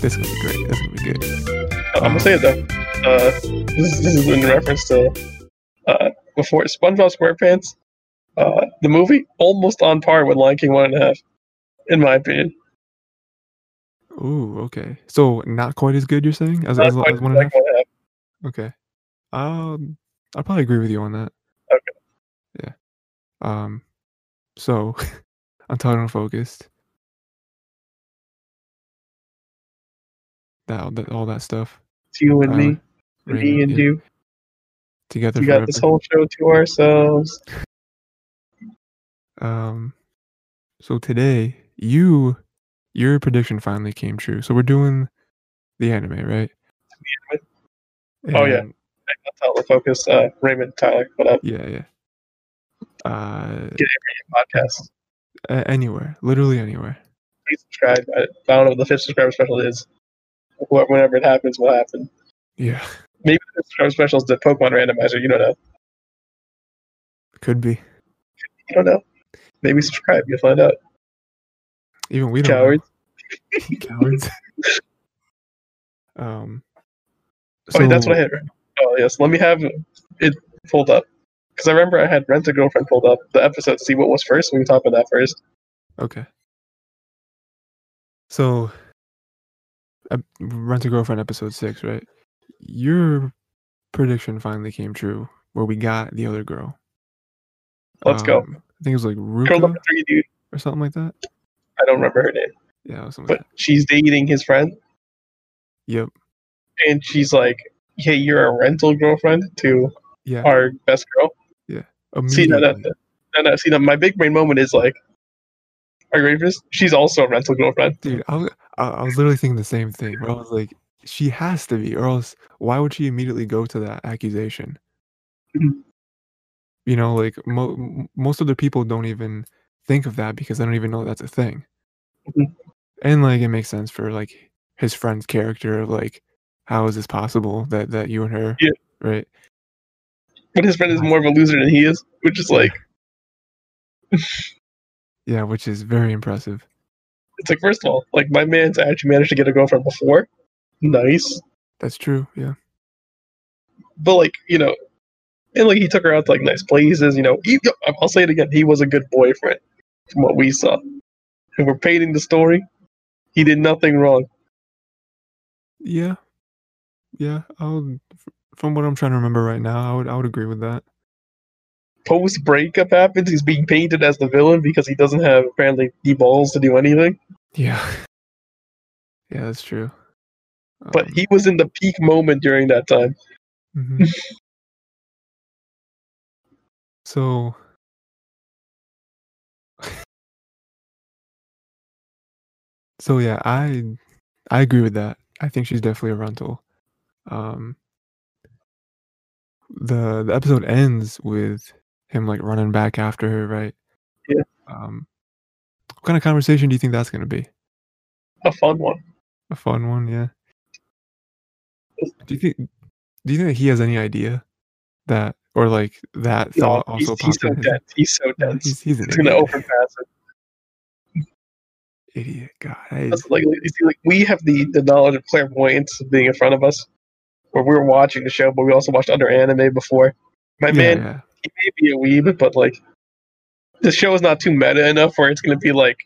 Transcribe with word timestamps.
This 0.00 0.16
is 0.16 0.22
gonna 0.22 0.34
be 0.34 0.40
great. 0.40 0.68
This 0.68 0.78
is 0.78 0.86
gonna 0.86 0.96
be 0.96 1.12
good. 1.12 1.94
I'm 1.96 2.02
gonna 2.02 2.20
say 2.20 2.34
it 2.34 2.42
though. 2.42 2.66
Uh, 3.04 3.30
this, 3.74 3.92
is, 3.92 4.02
this 4.02 4.14
is 4.14 4.28
in 4.28 4.46
reference 4.46 4.86
to 4.88 5.10
uh, 5.88 6.10
before 6.36 6.64
SpongeBob 6.64 7.16
SquarePants. 7.16 7.76
Uh, 8.36 8.66
the 8.82 8.88
movie 8.88 9.26
almost 9.38 9.82
on 9.82 10.00
par 10.00 10.24
with 10.24 10.36
Lion 10.36 10.56
King 10.56 10.72
one 10.72 10.84
and 10.86 10.94
a 10.94 11.06
half, 11.06 11.18
in 11.88 12.00
my 12.00 12.14
opinion. 12.14 12.54
Ooh, 14.12 14.60
okay. 14.60 14.98
So 15.08 15.42
not 15.46 15.74
quite 15.74 15.96
as 15.96 16.04
good. 16.04 16.24
You're 16.24 16.32
saying 16.32 16.64
as, 16.66 16.78
as, 16.78 16.88
as 16.88 16.94
one 16.94 17.04
and 17.06 17.14
like 17.14 17.22
one 17.22 17.32
and 17.32 17.40
a 17.40 17.42
half. 17.42 17.84
Okay. 18.46 18.72
Um, 19.32 19.96
I'll 20.36 20.44
probably 20.44 20.62
agree 20.62 20.78
with 20.78 20.90
you 20.90 21.02
on 21.02 21.12
that. 21.12 21.32
Okay. 21.72 22.64
Yeah. 22.64 22.72
Um, 23.40 23.82
so 24.56 24.96
Untitled 25.68 26.12
Focused. 26.12 26.68
That, 30.68 30.94
that 30.96 31.08
all 31.10 31.26
that 31.26 31.42
stuff. 31.42 31.80
It's 32.10 32.20
you 32.20 32.40
and 32.42 32.52
Uh, 32.52 32.56
me, 32.56 32.78
and 33.26 33.40
me 33.40 33.62
and 33.62 33.70
yeah, 33.72 33.76
you. 33.76 34.02
together 35.10 35.40
We 35.40 35.46
forever. 35.46 35.60
got 35.62 35.66
this 35.66 35.78
whole 35.78 36.00
show 36.12 36.24
to 36.24 36.44
ourselves. 36.48 37.42
Um, 39.40 39.94
so 40.80 40.98
today 40.98 41.56
you 41.76 42.36
your 42.94 43.18
prediction 43.20 43.60
finally 43.60 43.92
came 43.92 44.16
true. 44.16 44.42
So 44.42 44.54
we're 44.54 44.62
doing 44.62 45.08
the 45.78 45.92
anime, 45.92 46.26
right? 46.26 46.50
Oh, 48.34 48.44
yeah. 48.44 48.58
And- 48.58 48.74
That's 49.24 49.38
how 49.40 49.52
we're 49.54 49.62
focused. 49.62 50.08
Uh, 50.08 50.30
Raymond, 50.42 50.72
Tyler, 50.76 51.08
what 51.16 51.28
up? 51.28 51.40
yeah, 51.42 51.66
yeah. 51.66 51.82
Uh, 53.04 53.68
Podcast. 54.34 54.90
a- 55.48 55.66
anywhere, 55.70 56.16
literally 56.20 56.58
anywhere. 56.58 56.98
Please 57.48 57.60
subscribe. 57.62 58.04
I 58.16 58.26
don't 58.48 58.64
know 58.64 58.70
what 58.70 58.78
the 58.78 58.86
fifth 58.86 59.02
subscriber 59.02 59.30
special 59.32 59.60
is. 59.60 59.86
Wh- 60.68 60.88
Whenever 60.90 61.16
it 61.16 61.24
happens, 61.24 61.58
will 61.58 61.72
happen. 61.72 62.08
Yeah, 62.56 62.84
Maybe 63.24 63.38
the 63.54 63.90
special 63.90 64.16
is 64.18 64.24
the 64.24 64.36
Pokemon 64.36 64.70
randomizer. 64.72 65.20
You 65.20 65.28
don't 65.28 65.38
know. 65.40 65.54
could 67.40 67.60
be. 67.60 67.80
You 68.68 68.74
don't 68.74 68.84
know. 68.84 69.00
Maybe 69.62 69.80
subscribe. 69.80 70.24
You'll 70.26 70.38
find 70.38 70.60
out. 70.60 70.74
Even 72.10 72.30
we 72.30 72.42
don't. 72.42 72.50
know. 72.50 72.62
Cowards. 72.64 72.84
Cowards. 73.80 74.28
um. 76.16 76.62
Oh, 77.74 77.80
wait, 77.80 77.88
that's 77.88 78.06
what 78.06 78.16
I 78.16 78.20
had. 78.20 78.32
Right? 78.32 78.42
Oh 78.80 78.96
yes, 78.98 79.20
let 79.20 79.30
me 79.30 79.38
have 79.38 79.62
it 80.20 80.34
pulled 80.68 80.90
up 80.90 81.04
because 81.50 81.68
I 81.68 81.72
remember 81.72 81.98
I 81.98 82.06
had 82.06 82.24
Rent 82.28 82.48
a 82.48 82.52
Girlfriend 82.52 82.86
pulled 82.86 83.04
up 83.04 83.18
the 83.32 83.42
episode 83.44 83.78
to 83.78 83.84
see 83.84 83.94
what 83.94 84.08
was 84.08 84.22
first. 84.22 84.52
We 84.52 84.58
can 84.60 84.66
talk 84.66 84.82
about 84.86 84.96
that 84.96 85.06
first. 85.12 85.42
Okay. 85.98 86.24
So, 88.30 88.70
uh, 90.10 90.18
Rent 90.40 90.84
a 90.84 90.88
Girlfriend 90.90 91.20
episode 91.20 91.54
six, 91.54 91.82
right? 91.84 92.06
Your 92.60 93.32
prediction 93.92 94.40
finally 94.40 94.72
came 94.72 94.94
true, 94.94 95.28
where 95.52 95.64
we 95.64 95.76
got 95.76 96.14
the 96.14 96.26
other 96.26 96.44
girl. 96.44 96.78
Let's 98.04 98.22
go. 98.22 98.38
Um, 98.40 98.56
I 98.80 98.84
think 98.84 98.92
it 98.92 98.96
was 98.96 99.04
like 99.04 99.16
Girl 99.16 99.24
Ruka 99.24 99.60
number 99.60 99.78
three, 99.88 100.04
dude. 100.06 100.24
or 100.52 100.58
something 100.58 100.80
like 100.80 100.92
that. 100.92 101.14
I 101.80 101.84
don't 101.84 101.96
remember 101.96 102.22
her 102.22 102.32
name, 102.32 102.50
Yeah, 102.84 103.10
something 103.10 103.26
but 103.26 103.38
like 103.38 103.46
she's 103.56 103.84
dating 103.86 104.26
his 104.26 104.42
friend, 104.42 104.72
Yep. 105.86 106.08
and 106.86 107.04
she's 107.04 107.32
like, 107.32 107.58
"Hey, 107.96 108.14
you're 108.14 108.46
a 108.46 108.52
rental 108.52 108.94
girlfriend 108.94 109.44
to 109.56 109.90
Yeah. 110.24 110.42
our 110.42 110.70
best 110.86 111.06
girl." 111.16 111.30
Yeah. 111.66 111.82
See 112.28 112.46
that? 112.46 112.58
immediately. 112.58 112.60
that, 112.82 112.94
that, 113.34 113.42
that 113.44 113.60
see 113.60 113.70
that. 113.70 113.80
My 113.80 113.96
big 113.96 114.16
brain 114.16 114.32
moment 114.32 114.58
is 114.58 114.72
like, 114.72 114.94
"Are 116.12 116.18
you 116.20 116.24
ready 116.24 116.38
for 116.38 116.46
this?" 116.46 116.60
She's 116.70 116.92
also 116.94 117.24
a 117.24 117.28
rental 117.28 117.54
girlfriend. 117.54 118.00
Dude, 118.00 118.22
I 118.28 118.36
was, 118.36 118.50
I 118.78 119.02
was 119.02 119.16
literally 119.16 119.36
thinking 119.36 119.56
the 119.56 119.64
same 119.64 119.92
thing. 119.92 120.18
Where 120.20 120.30
I 120.30 120.34
was 120.34 120.50
like, 120.50 120.72
she 121.04 121.28
has 121.30 121.66
to 121.68 121.78
be, 121.78 121.94
or 121.96 122.06
else 122.08 122.34
why 122.58 122.78
would 122.78 122.94
she 122.94 123.06
immediately 123.06 123.46
go 123.46 123.66
to 123.66 123.80
that 123.80 124.04
accusation? 124.04 124.78
Mhm. 125.56 125.82
You 126.86 126.96
know, 126.96 127.14
like 127.14 127.34
mo- 127.46 128.08
most 128.16 128.40
other 128.40 128.54
people 128.54 128.84
don't 128.84 129.04
even 129.06 129.44
think 129.86 130.06
of 130.06 130.16
that 130.16 130.36
because 130.36 130.58
they 130.58 130.64
don't 130.64 130.74
even 130.74 130.90
know 130.90 131.04
that's 131.04 131.20
a 131.20 131.28
thing. 131.28 131.64
Mhm. 132.36 132.54
And 133.02 133.22
like, 133.22 133.40
it 133.40 133.48
makes 133.48 133.68
sense 133.68 133.90
for 133.90 134.10
like 134.12 134.50
his 134.76 134.94
friend's 134.94 135.26
character. 135.26 135.80
of, 135.80 135.88
Like, 135.90 136.22
how 136.66 136.86
is 136.86 136.94
this 136.96 137.06
possible 137.06 137.64
that 137.66 137.90
that 137.90 138.08
you 138.10 138.22
and 138.24 138.32
her, 138.32 138.56
Yeah. 138.60 138.70
right? 139.00 139.28
But 140.54 140.64
his 140.64 140.76
friend 140.76 140.92
is 140.92 141.00
more 141.02 141.18
of 141.18 141.24
a 141.24 141.30
loser 141.30 141.58
than 141.60 141.68
he 141.68 141.84
is, 141.84 142.02
which 142.22 142.38
is 142.38 142.50
like, 142.50 142.72
Yeah, 145.28 145.44
which 145.44 145.68
is 145.68 145.82
very 145.82 146.12
impressive. 146.12 146.66
it's 147.38 147.50
like 147.50 147.60
first 147.60 147.84
of 147.84 147.90
all, 147.92 148.04
like 148.14 148.28
my 148.30 148.44
man's 148.46 148.78
actually 148.78 149.10
managed 149.10 149.30
to 149.30 149.36
get 149.36 149.48
a 149.48 149.52
girlfriend 149.52 149.84
before. 149.84 150.28
Nice. 150.80 151.40
That's 151.80 151.98
true. 151.98 152.26
Yeah. 152.36 152.54
but 153.98 154.16
like 154.16 154.34
you 154.48 154.58
know, 154.58 154.74
and 155.54 155.68
like 155.68 155.78
he 155.78 155.88
took 155.88 156.04
her 156.04 156.14
out 156.14 156.26
to 156.26 156.32
like 156.32 156.42
nice 156.42 156.62
places. 156.64 157.16
You 157.16 157.22
know, 157.22 157.38
he, 157.44 157.58
I'll 158.00 158.08
say 158.08 158.22
it 158.24 158.30
again. 158.30 158.50
He 158.52 158.64
was 158.64 158.80
a 158.80 158.86
good 158.86 159.04
boyfriend 159.12 159.60
from 160.10 160.22
what 160.22 160.36
we 160.36 160.50
saw. 160.52 160.78
And 161.58 161.66
we're 161.66 161.78
painting 161.78 162.12
the 162.14 162.20
story. 162.20 162.64
He 163.34 163.44
did 163.44 163.58
nothing 163.58 163.98
wrong. 163.98 164.26
Yeah. 165.80 166.16
Yeah. 167.18 167.42
I 167.60 167.68
would, 167.70 168.00
f- 168.12 168.28
from 168.56 168.74
what 168.74 168.84
I'm 168.86 168.94
trying 168.96 169.12
to 169.12 169.16
remember 169.16 169.42
right 169.44 169.60
now, 169.62 169.92
I 169.92 169.96
would 169.96 170.08
I 170.08 170.16
would 170.16 170.26
agree 170.26 170.46
with 170.46 170.60
that. 170.60 170.84
Post 172.08 172.42
breakup 172.44 172.90
happens. 172.90 173.30
He's 173.30 173.42
being 173.42 173.66
painted 173.66 174.02
as 174.02 174.16
the 174.18 174.28
villain 174.28 174.60
because 174.62 174.86
he 174.88 174.94
doesn't 174.94 175.22
have 175.22 175.44
apparently 175.44 175.90
the 176.04 176.14
balls 176.14 176.52
to 176.52 176.60
do 176.60 176.76
anything. 176.76 177.18
Yeah. 177.54 177.80
Yeah, 179.30 179.42
that's 179.42 179.62
true. 179.62 179.90
But 180.92 181.08
Um, 181.08 181.12
he 181.14 181.26
was 181.30 181.46
in 181.46 181.58
the 181.58 181.68
peak 181.68 181.94
moment 182.00 182.42
during 182.42 182.68
that 182.68 182.86
time. 182.86 183.14
mhm. 183.76 184.08
so 187.04 187.54
So 193.00 193.18
yeah, 193.18 193.40
I 193.44 193.84
I 194.50 194.60
agree 194.62 194.80
with 194.82 194.94
that. 194.94 195.18
I 195.40 195.48
think 195.48 195.66
she's 195.66 195.80
definitely 195.80 196.12
a 196.12 196.16
rental. 196.16 196.62
Um 197.30 197.76
the 199.70 200.22
the 200.24 200.34
episode 200.34 200.64
ends 200.64 201.20
with 201.20 201.72
him 202.08 202.26
like 202.26 202.42
running 202.42 202.72
back 202.72 202.98
after 202.98 203.28
her, 203.28 203.46
right? 203.46 203.74
Yeah. 204.28 204.42
Um 204.66 205.06
what 205.94 206.04
kind 206.04 206.16
of 206.16 206.22
conversation 206.22 206.68
do 206.68 206.74
you 206.74 206.78
think 206.78 206.92
that's 206.92 207.10
gonna 207.10 207.26
be? 207.26 207.46
A 208.44 208.52
fun 208.52 208.78
one. 208.78 209.02
A 209.50 209.56
fun 209.56 209.88
one, 209.88 210.08
yeah. 210.08 210.28
Do 212.26 212.34
you 212.34 212.40
think 212.40 212.56
do 212.56 213.32
you 213.32 213.38
think 213.38 213.48
that 213.48 213.56
he 213.56 213.68
has 213.68 213.80
any 213.80 213.98
idea 213.98 214.44
that 215.06 215.36
or 215.54 215.68
like 215.68 216.00
that 216.14 216.54
thought 216.54 216.84
he's, 216.98 217.08
also 217.08 217.26
he's 217.26 217.38
popped 217.38 217.40
so 217.40 217.48
in 217.48 217.60
dense. 217.60 217.92
He's 217.96 218.12
so 218.12 218.32
dense. 218.38 218.64
he's, 218.64 218.80
he's 218.80 218.98
He's 218.98 219.16
gonna 219.16 219.30
idiot. 219.30 219.42
overpass 219.42 219.94
it. 219.98 221.26
idiot. 222.14 222.50
God, 222.60 222.76
is, 222.92 223.28
like, 223.28 223.42
see, 223.42 223.84
like 223.84 223.98
we 224.04 224.24
have 224.24 224.40
the, 224.44 224.66
the 224.66 224.82
knowledge 224.82 225.16
of 225.16 225.24
clairvoyance 225.26 226.00
being 226.10 226.26
in 226.26 226.34
front 226.34 226.54
of 226.54 226.62
us, 226.62 226.86
where 227.50 227.64
we 227.64 227.74
were 227.74 227.84
watching 227.84 228.22
the 228.22 228.30
show, 228.30 228.52
but 228.52 228.64
we 228.64 228.72
also 228.72 228.92
watched 228.92 229.10
other 229.10 229.28
anime 229.28 229.74
before. 229.74 230.14
My 230.60 230.68
yeah, 230.68 230.74
man, 230.74 230.98
yeah. 230.98 231.20
He 231.42 231.50
may 231.56 231.70
be 231.76 231.92
a 231.92 231.96
weeb, 232.22 232.38
but 232.38 232.56
like 232.56 232.76
the 233.80 233.92
show 233.92 234.14
is 234.14 234.22
not 234.22 234.40
too 234.40 234.50
meta 234.52 234.88
enough 234.88 235.14
where 235.16 235.30
it's 235.30 235.40
gonna 235.40 235.56
be 235.58 235.72
like 235.72 235.98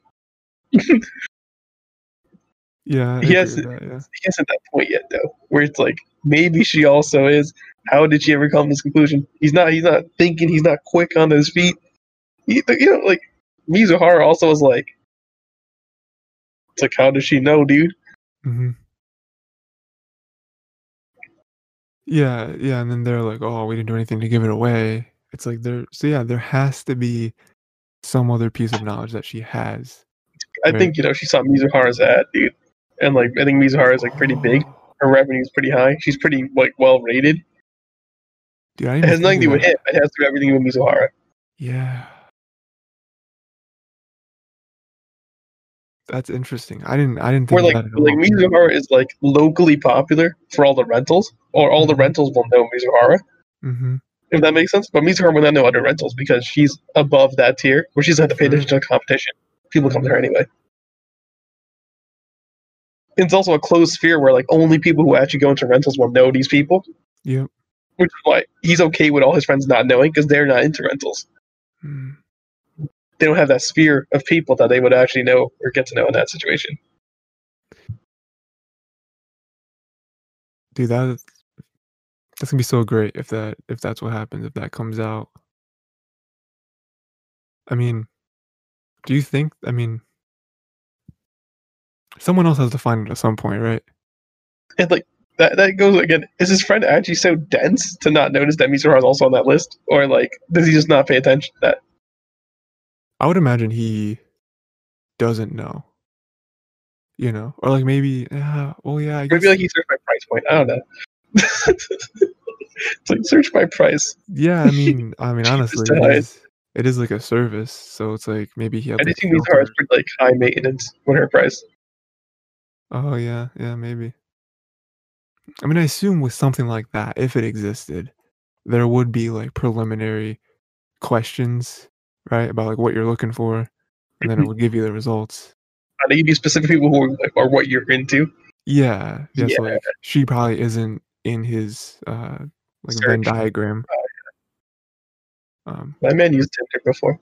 Yeah, 2.84 3.16
I 3.16 3.20
He 3.20 3.24
agree 3.26 3.34
has- 3.36 3.56
with 3.56 3.64
that, 3.66 3.82
yeah. 3.82 4.00
he 4.00 4.20
hasn't 4.24 4.48
that 4.48 4.58
point 4.72 4.90
yet 4.90 5.02
though, 5.10 5.36
where 5.48 5.62
it's 5.62 5.78
like 5.78 5.96
maybe 6.24 6.64
she 6.64 6.84
also 6.84 7.26
is. 7.26 7.52
How 7.88 8.06
did 8.06 8.22
she 8.22 8.32
ever 8.32 8.48
come 8.48 8.66
to 8.66 8.68
this 8.70 8.80
conclusion? 8.82 9.26
He's 9.40 9.52
not. 9.52 9.72
He's 9.72 9.82
not 9.84 10.04
thinking. 10.18 10.48
He's 10.48 10.62
not 10.62 10.78
quick 10.86 11.16
on 11.16 11.30
his 11.30 11.50
feet. 11.50 11.74
He, 12.46 12.62
you 12.68 12.92
know, 12.92 13.04
like 13.06 13.20
Mizuhara 13.68 14.24
also 14.24 14.48
was 14.48 14.62
like, 14.62 14.86
it's 16.74 16.82
like 16.82 16.94
how 16.96 17.10
does 17.10 17.24
she 17.24 17.40
know, 17.40 17.64
dude? 17.64 17.92
Mm-hmm. 18.46 18.70
Yeah, 22.06 22.52
yeah, 22.58 22.80
and 22.80 22.90
then 22.90 23.04
they're 23.04 23.22
like, 23.22 23.42
"Oh, 23.42 23.64
we 23.66 23.76
didn't 23.76 23.88
do 23.88 23.94
anything 23.94 24.20
to 24.20 24.28
give 24.28 24.44
it 24.44 24.50
away." 24.50 25.11
It's 25.32 25.46
like 25.46 25.62
there, 25.62 25.86
so 25.92 26.06
yeah, 26.06 26.22
there 26.22 26.38
has 26.38 26.84
to 26.84 26.94
be 26.94 27.32
some 28.02 28.30
other 28.30 28.50
piece 28.50 28.72
of 28.72 28.82
knowledge 28.82 29.12
that 29.12 29.24
she 29.24 29.40
has. 29.40 30.04
I 30.64 30.72
think 30.72 30.96
you 30.96 31.02
know 31.02 31.12
she 31.12 31.26
saw 31.26 31.42
Mizuhara's 31.42 32.00
ad, 32.00 32.26
dude, 32.34 32.54
and 33.00 33.14
like 33.14 33.30
I 33.40 33.44
think 33.44 33.62
Mizuhara 33.62 33.94
is 33.94 34.02
like 34.02 34.16
pretty 34.16 34.34
big. 34.34 34.66
Her 35.00 35.10
revenue 35.10 35.40
is 35.40 35.50
pretty 35.50 35.70
high. 35.70 35.96
She's 36.00 36.16
pretty 36.18 36.48
like 36.54 36.72
well 36.78 37.00
rated. 37.00 37.42
Dude, 38.76 38.88
I 38.88 38.98
It 38.98 39.04
has 39.04 39.20
nothing 39.20 39.40
to 39.40 39.46
do 39.46 39.50
with 39.50 39.62
him. 39.62 39.74
It 39.86 39.94
has 39.94 40.10
to 40.10 40.14
do 40.20 40.26
everything 40.26 40.52
with 40.52 40.62
Mizuhara. 40.62 41.08
Yeah, 41.58 42.06
that's 46.08 46.30
interesting. 46.30 46.82
I 46.84 46.96
didn't, 46.96 47.18
I 47.18 47.32
didn't 47.32 47.48
think 47.48 47.62
Where 47.62 47.74
like 47.74 47.84
like. 47.94 48.18
Mizuhara 48.18 48.72
is 48.72 48.90
like 48.90 49.16
locally 49.22 49.76
popular 49.76 50.36
for 50.50 50.64
all 50.66 50.74
the 50.74 50.84
rentals, 50.84 51.32
or 51.52 51.70
all 51.70 51.86
the 51.86 51.94
Mhm. 51.94 51.98
rentals 52.00 52.32
will 52.34 52.46
know 52.48 52.68
Mizuhara. 52.74 53.18
hmm 53.62 53.96
If 54.32 54.40
that 54.40 54.54
makes 54.54 54.72
sense. 54.72 54.88
But 54.90 55.02
Mizuhara 55.02 55.32
will 55.32 55.42
not 55.42 55.54
know 55.54 55.66
other 55.66 55.82
rentals 55.82 56.14
because 56.14 56.44
she's 56.44 56.76
above 56.94 57.36
that 57.36 57.58
tier 57.58 57.86
where 57.92 58.02
she's 58.02 58.18
had 58.18 58.30
to 58.30 58.34
pay 58.34 58.46
attention 58.46 58.68
to 58.68 58.80
competition. 58.80 59.34
People 59.70 59.90
come 59.90 60.02
to 60.02 60.08
her 60.08 60.16
anyway. 60.16 60.46
it's 63.18 63.34
also 63.34 63.52
a 63.52 63.58
closed 63.58 63.92
sphere 63.92 64.18
where 64.18 64.32
like 64.32 64.46
only 64.48 64.78
people 64.78 65.04
who 65.04 65.16
actually 65.16 65.40
go 65.40 65.50
into 65.50 65.66
rentals 65.66 65.98
will 65.98 66.10
know 66.10 66.32
these 66.32 66.48
people. 66.48 66.82
Yeah. 67.24 67.44
Which 67.96 68.08
is 68.08 68.20
why 68.24 68.44
he's 68.62 68.80
okay 68.80 69.10
with 69.10 69.22
all 69.22 69.34
his 69.34 69.44
friends 69.44 69.66
not 69.66 69.86
knowing 69.86 70.10
because 70.10 70.26
they're 70.26 70.46
not 70.46 70.64
into 70.64 70.82
rentals. 70.82 71.26
Mm. 71.84 72.16
They 73.18 73.26
don't 73.26 73.36
have 73.36 73.48
that 73.48 73.62
sphere 73.62 74.08
of 74.12 74.24
people 74.24 74.56
that 74.56 74.68
they 74.68 74.80
would 74.80 74.94
actually 74.94 75.24
know 75.24 75.52
or 75.60 75.70
get 75.70 75.86
to 75.86 75.94
know 75.94 76.06
in 76.06 76.14
that 76.14 76.30
situation. 76.30 76.78
Dude, 80.74 80.88
that 80.88 81.18
that's 82.42 82.50
gonna 82.50 82.58
be 82.58 82.64
so 82.64 82.82
great 82.82 83.12
if 83.14 83.28
that 83.28 83.56
if 83.68 83.80
that's 83.80 84.02
what 84.02 84.12
happens 84.12 84.44
if 84.44 84.52
that 84.54 84.72
comes 84.72 84.98
out. 84.98 85.28
I 87.68 87.76
mean, 87.76 88.08
do 89.06 89.14
you 89.14 89.22
think? 89.22 89.52
I 89.64 89.70
mean, 89.70 90.00
someone 92.18 92.46
else 92.46 92.58
has 92.58 92.72
to 92.72 92.78
find 92.78 93.06
it 93.06 93.12
at 93.12 93.18
some 93.18 93.36
point, 93.36 93.62
right? 93.62 93.82
And 94.76 94.90
like 94.90 95.06
that, 95.38 95.56
that 95.56 95.76
goes 95.76 95.96
again. 96.00 96.26
Is 96.40 96.48
his 96.48 96.64
friend 96.64 96.84
actually 96.84 97.14
so 97.14 97.36
dense 97.36 97.96
to 97.98 98.10
not 98.10 98.32
notice 98.32 98.56
that 98.56 98.70
Mizuhara 98.70 98.98
is 98.98 99.04
also 99.04 99.24
on 99.24 99.32
that 99.32 99.46
list, 99.46 99.78
or 99.86 100.08
like 100.08 100.32
does 100.50 100.66
he 100.66 100.72
just 100.72 100.88
not 100.88 101.06
pay 101.06 101.18
attention 101.18 101.54
to 101.54 101.60
that? 101.60 101.78
I 103.20 103.28
would 103.28 103.36
imagine 103.36 103.70
he 103.70 104.18
doesn't 105.20 105.54
know. 105.54 105.84
You 107.18 107.30
know, 107.30 107.54
or 107.58 107.70
like 107.70 107.84
maybe, 107.84 108.26
uh, 108.32 108.72
well, 108.82 109.00
yeah, 109.00 109.20
I 109.20 109.28
guess. 109.28 109.40
Maybe 109.42 109.48
like 109.48 109.60
he 109.60 109.68
searched 109.68 109.88
by 109.88 109.94
price 110.04 110.24
point. 110.28 110.44
I 110.50 110.54
don't 110.54 110.66
know. 110.66 110.80
it's 111.34 113.10
like 113.10 113.20
search 113.22 113.52
by 113.52 113.64
price. 113.66 114.16
yeah, 114.28 114.64
I 114.64 114.70
mean, 114.70 115.14
I 115.18 115.32
mean, 115.32 115.46
honestly, 115.48 115.84
it 115.88 116.16
is, 116.16 116.40
it 116.74 116.86
is 116.86 116.98
like 116.98 117.10
a 117.10 117.20
service, 117.20 117.72
so 117.72 118.12
it's 118.14 118.28
like 118.28 118.50
maybe 118.56 118.80
he 118.80 118.90
had. 118.90 119.00
I 119.00 119.04
like, 119.04 119.08
just 119.08 119.20
think 119.22 119.34
Mizuhara 119.34 119.62
is 119.62 119.70
filter- 119.76 119.96
like 119.96 120.06
high 120.18 120.32
maintenance 120.32 120.92
with 121.06 121.16
her 121.16 121.28
price. 121.28 121.62
Oh 122.90 123.14
yeah, 123.16 123.48
yeah, 123.58 123.74
maybe. 123.74 124.12
I 125.62 125.66
mean, 125.66 125.78
I 125.78 125.84
assume 125.84 126.20
with 126.20 126.32
something 126.32 126.66
like 126.66 126.90
that, 126.92 127.14
if 127.16 127.36
it 127.36 127.44
existed, 127.44 128.12
there 128.64 128.86
would 128.86 129.10
be 129.10 129.30
like 129.30 129.54
preliminary 129.54 130.40
questions, 131.00 131.88
right, 132.30 132.50
about 132.50 132.66
like 132.66 132.78
what 132.78 132.94
you're 132.94 133.06
looking 133.06 133.32
for, 133.32 133.68
and 134.20 134.30
then 134.30 134.38
it 134.38 134.42
mm-hmm. 134.42 134.48
would 134.48 134.58
give 134.58 134.74
you 134.74 134.82
the 134.82 134.92
results. 134.92 135.54
I 136.04 136.08
think 136.08 136.18
you'd 136.18 136.26
be 136.26 136.34
specific 136.34 136.70
people 136.70 136.88
who 136.88 137.04
are, 137.04 137.10
like, 137.10 137.32
are 137.36 137.48
what 137.48 137.68
you're 137.68 137.88
into. 137.90 138.30
Yeah, 138.66 139.26
yeah. 139.34 139.48
So 139.56 139.62
like, 139.62 139.80
she 140.00 140.24
probably 140.24 140.60
isn't 140.60 141.02
in 141.24 141.44
his 141.44 141.98
uh 142.06 142.38
like 142.84 142.96
Venn 143.06 143.22
Search. 143.24 143.28
Oh, 143.28 143.38
diagram. 143.38 143.84
Um, 145.66 145.94
My 146.02 146.12
man 146.12 146.32
used 146.32 146.50
Tinder 146.52 146.82
before. 146.84 147.18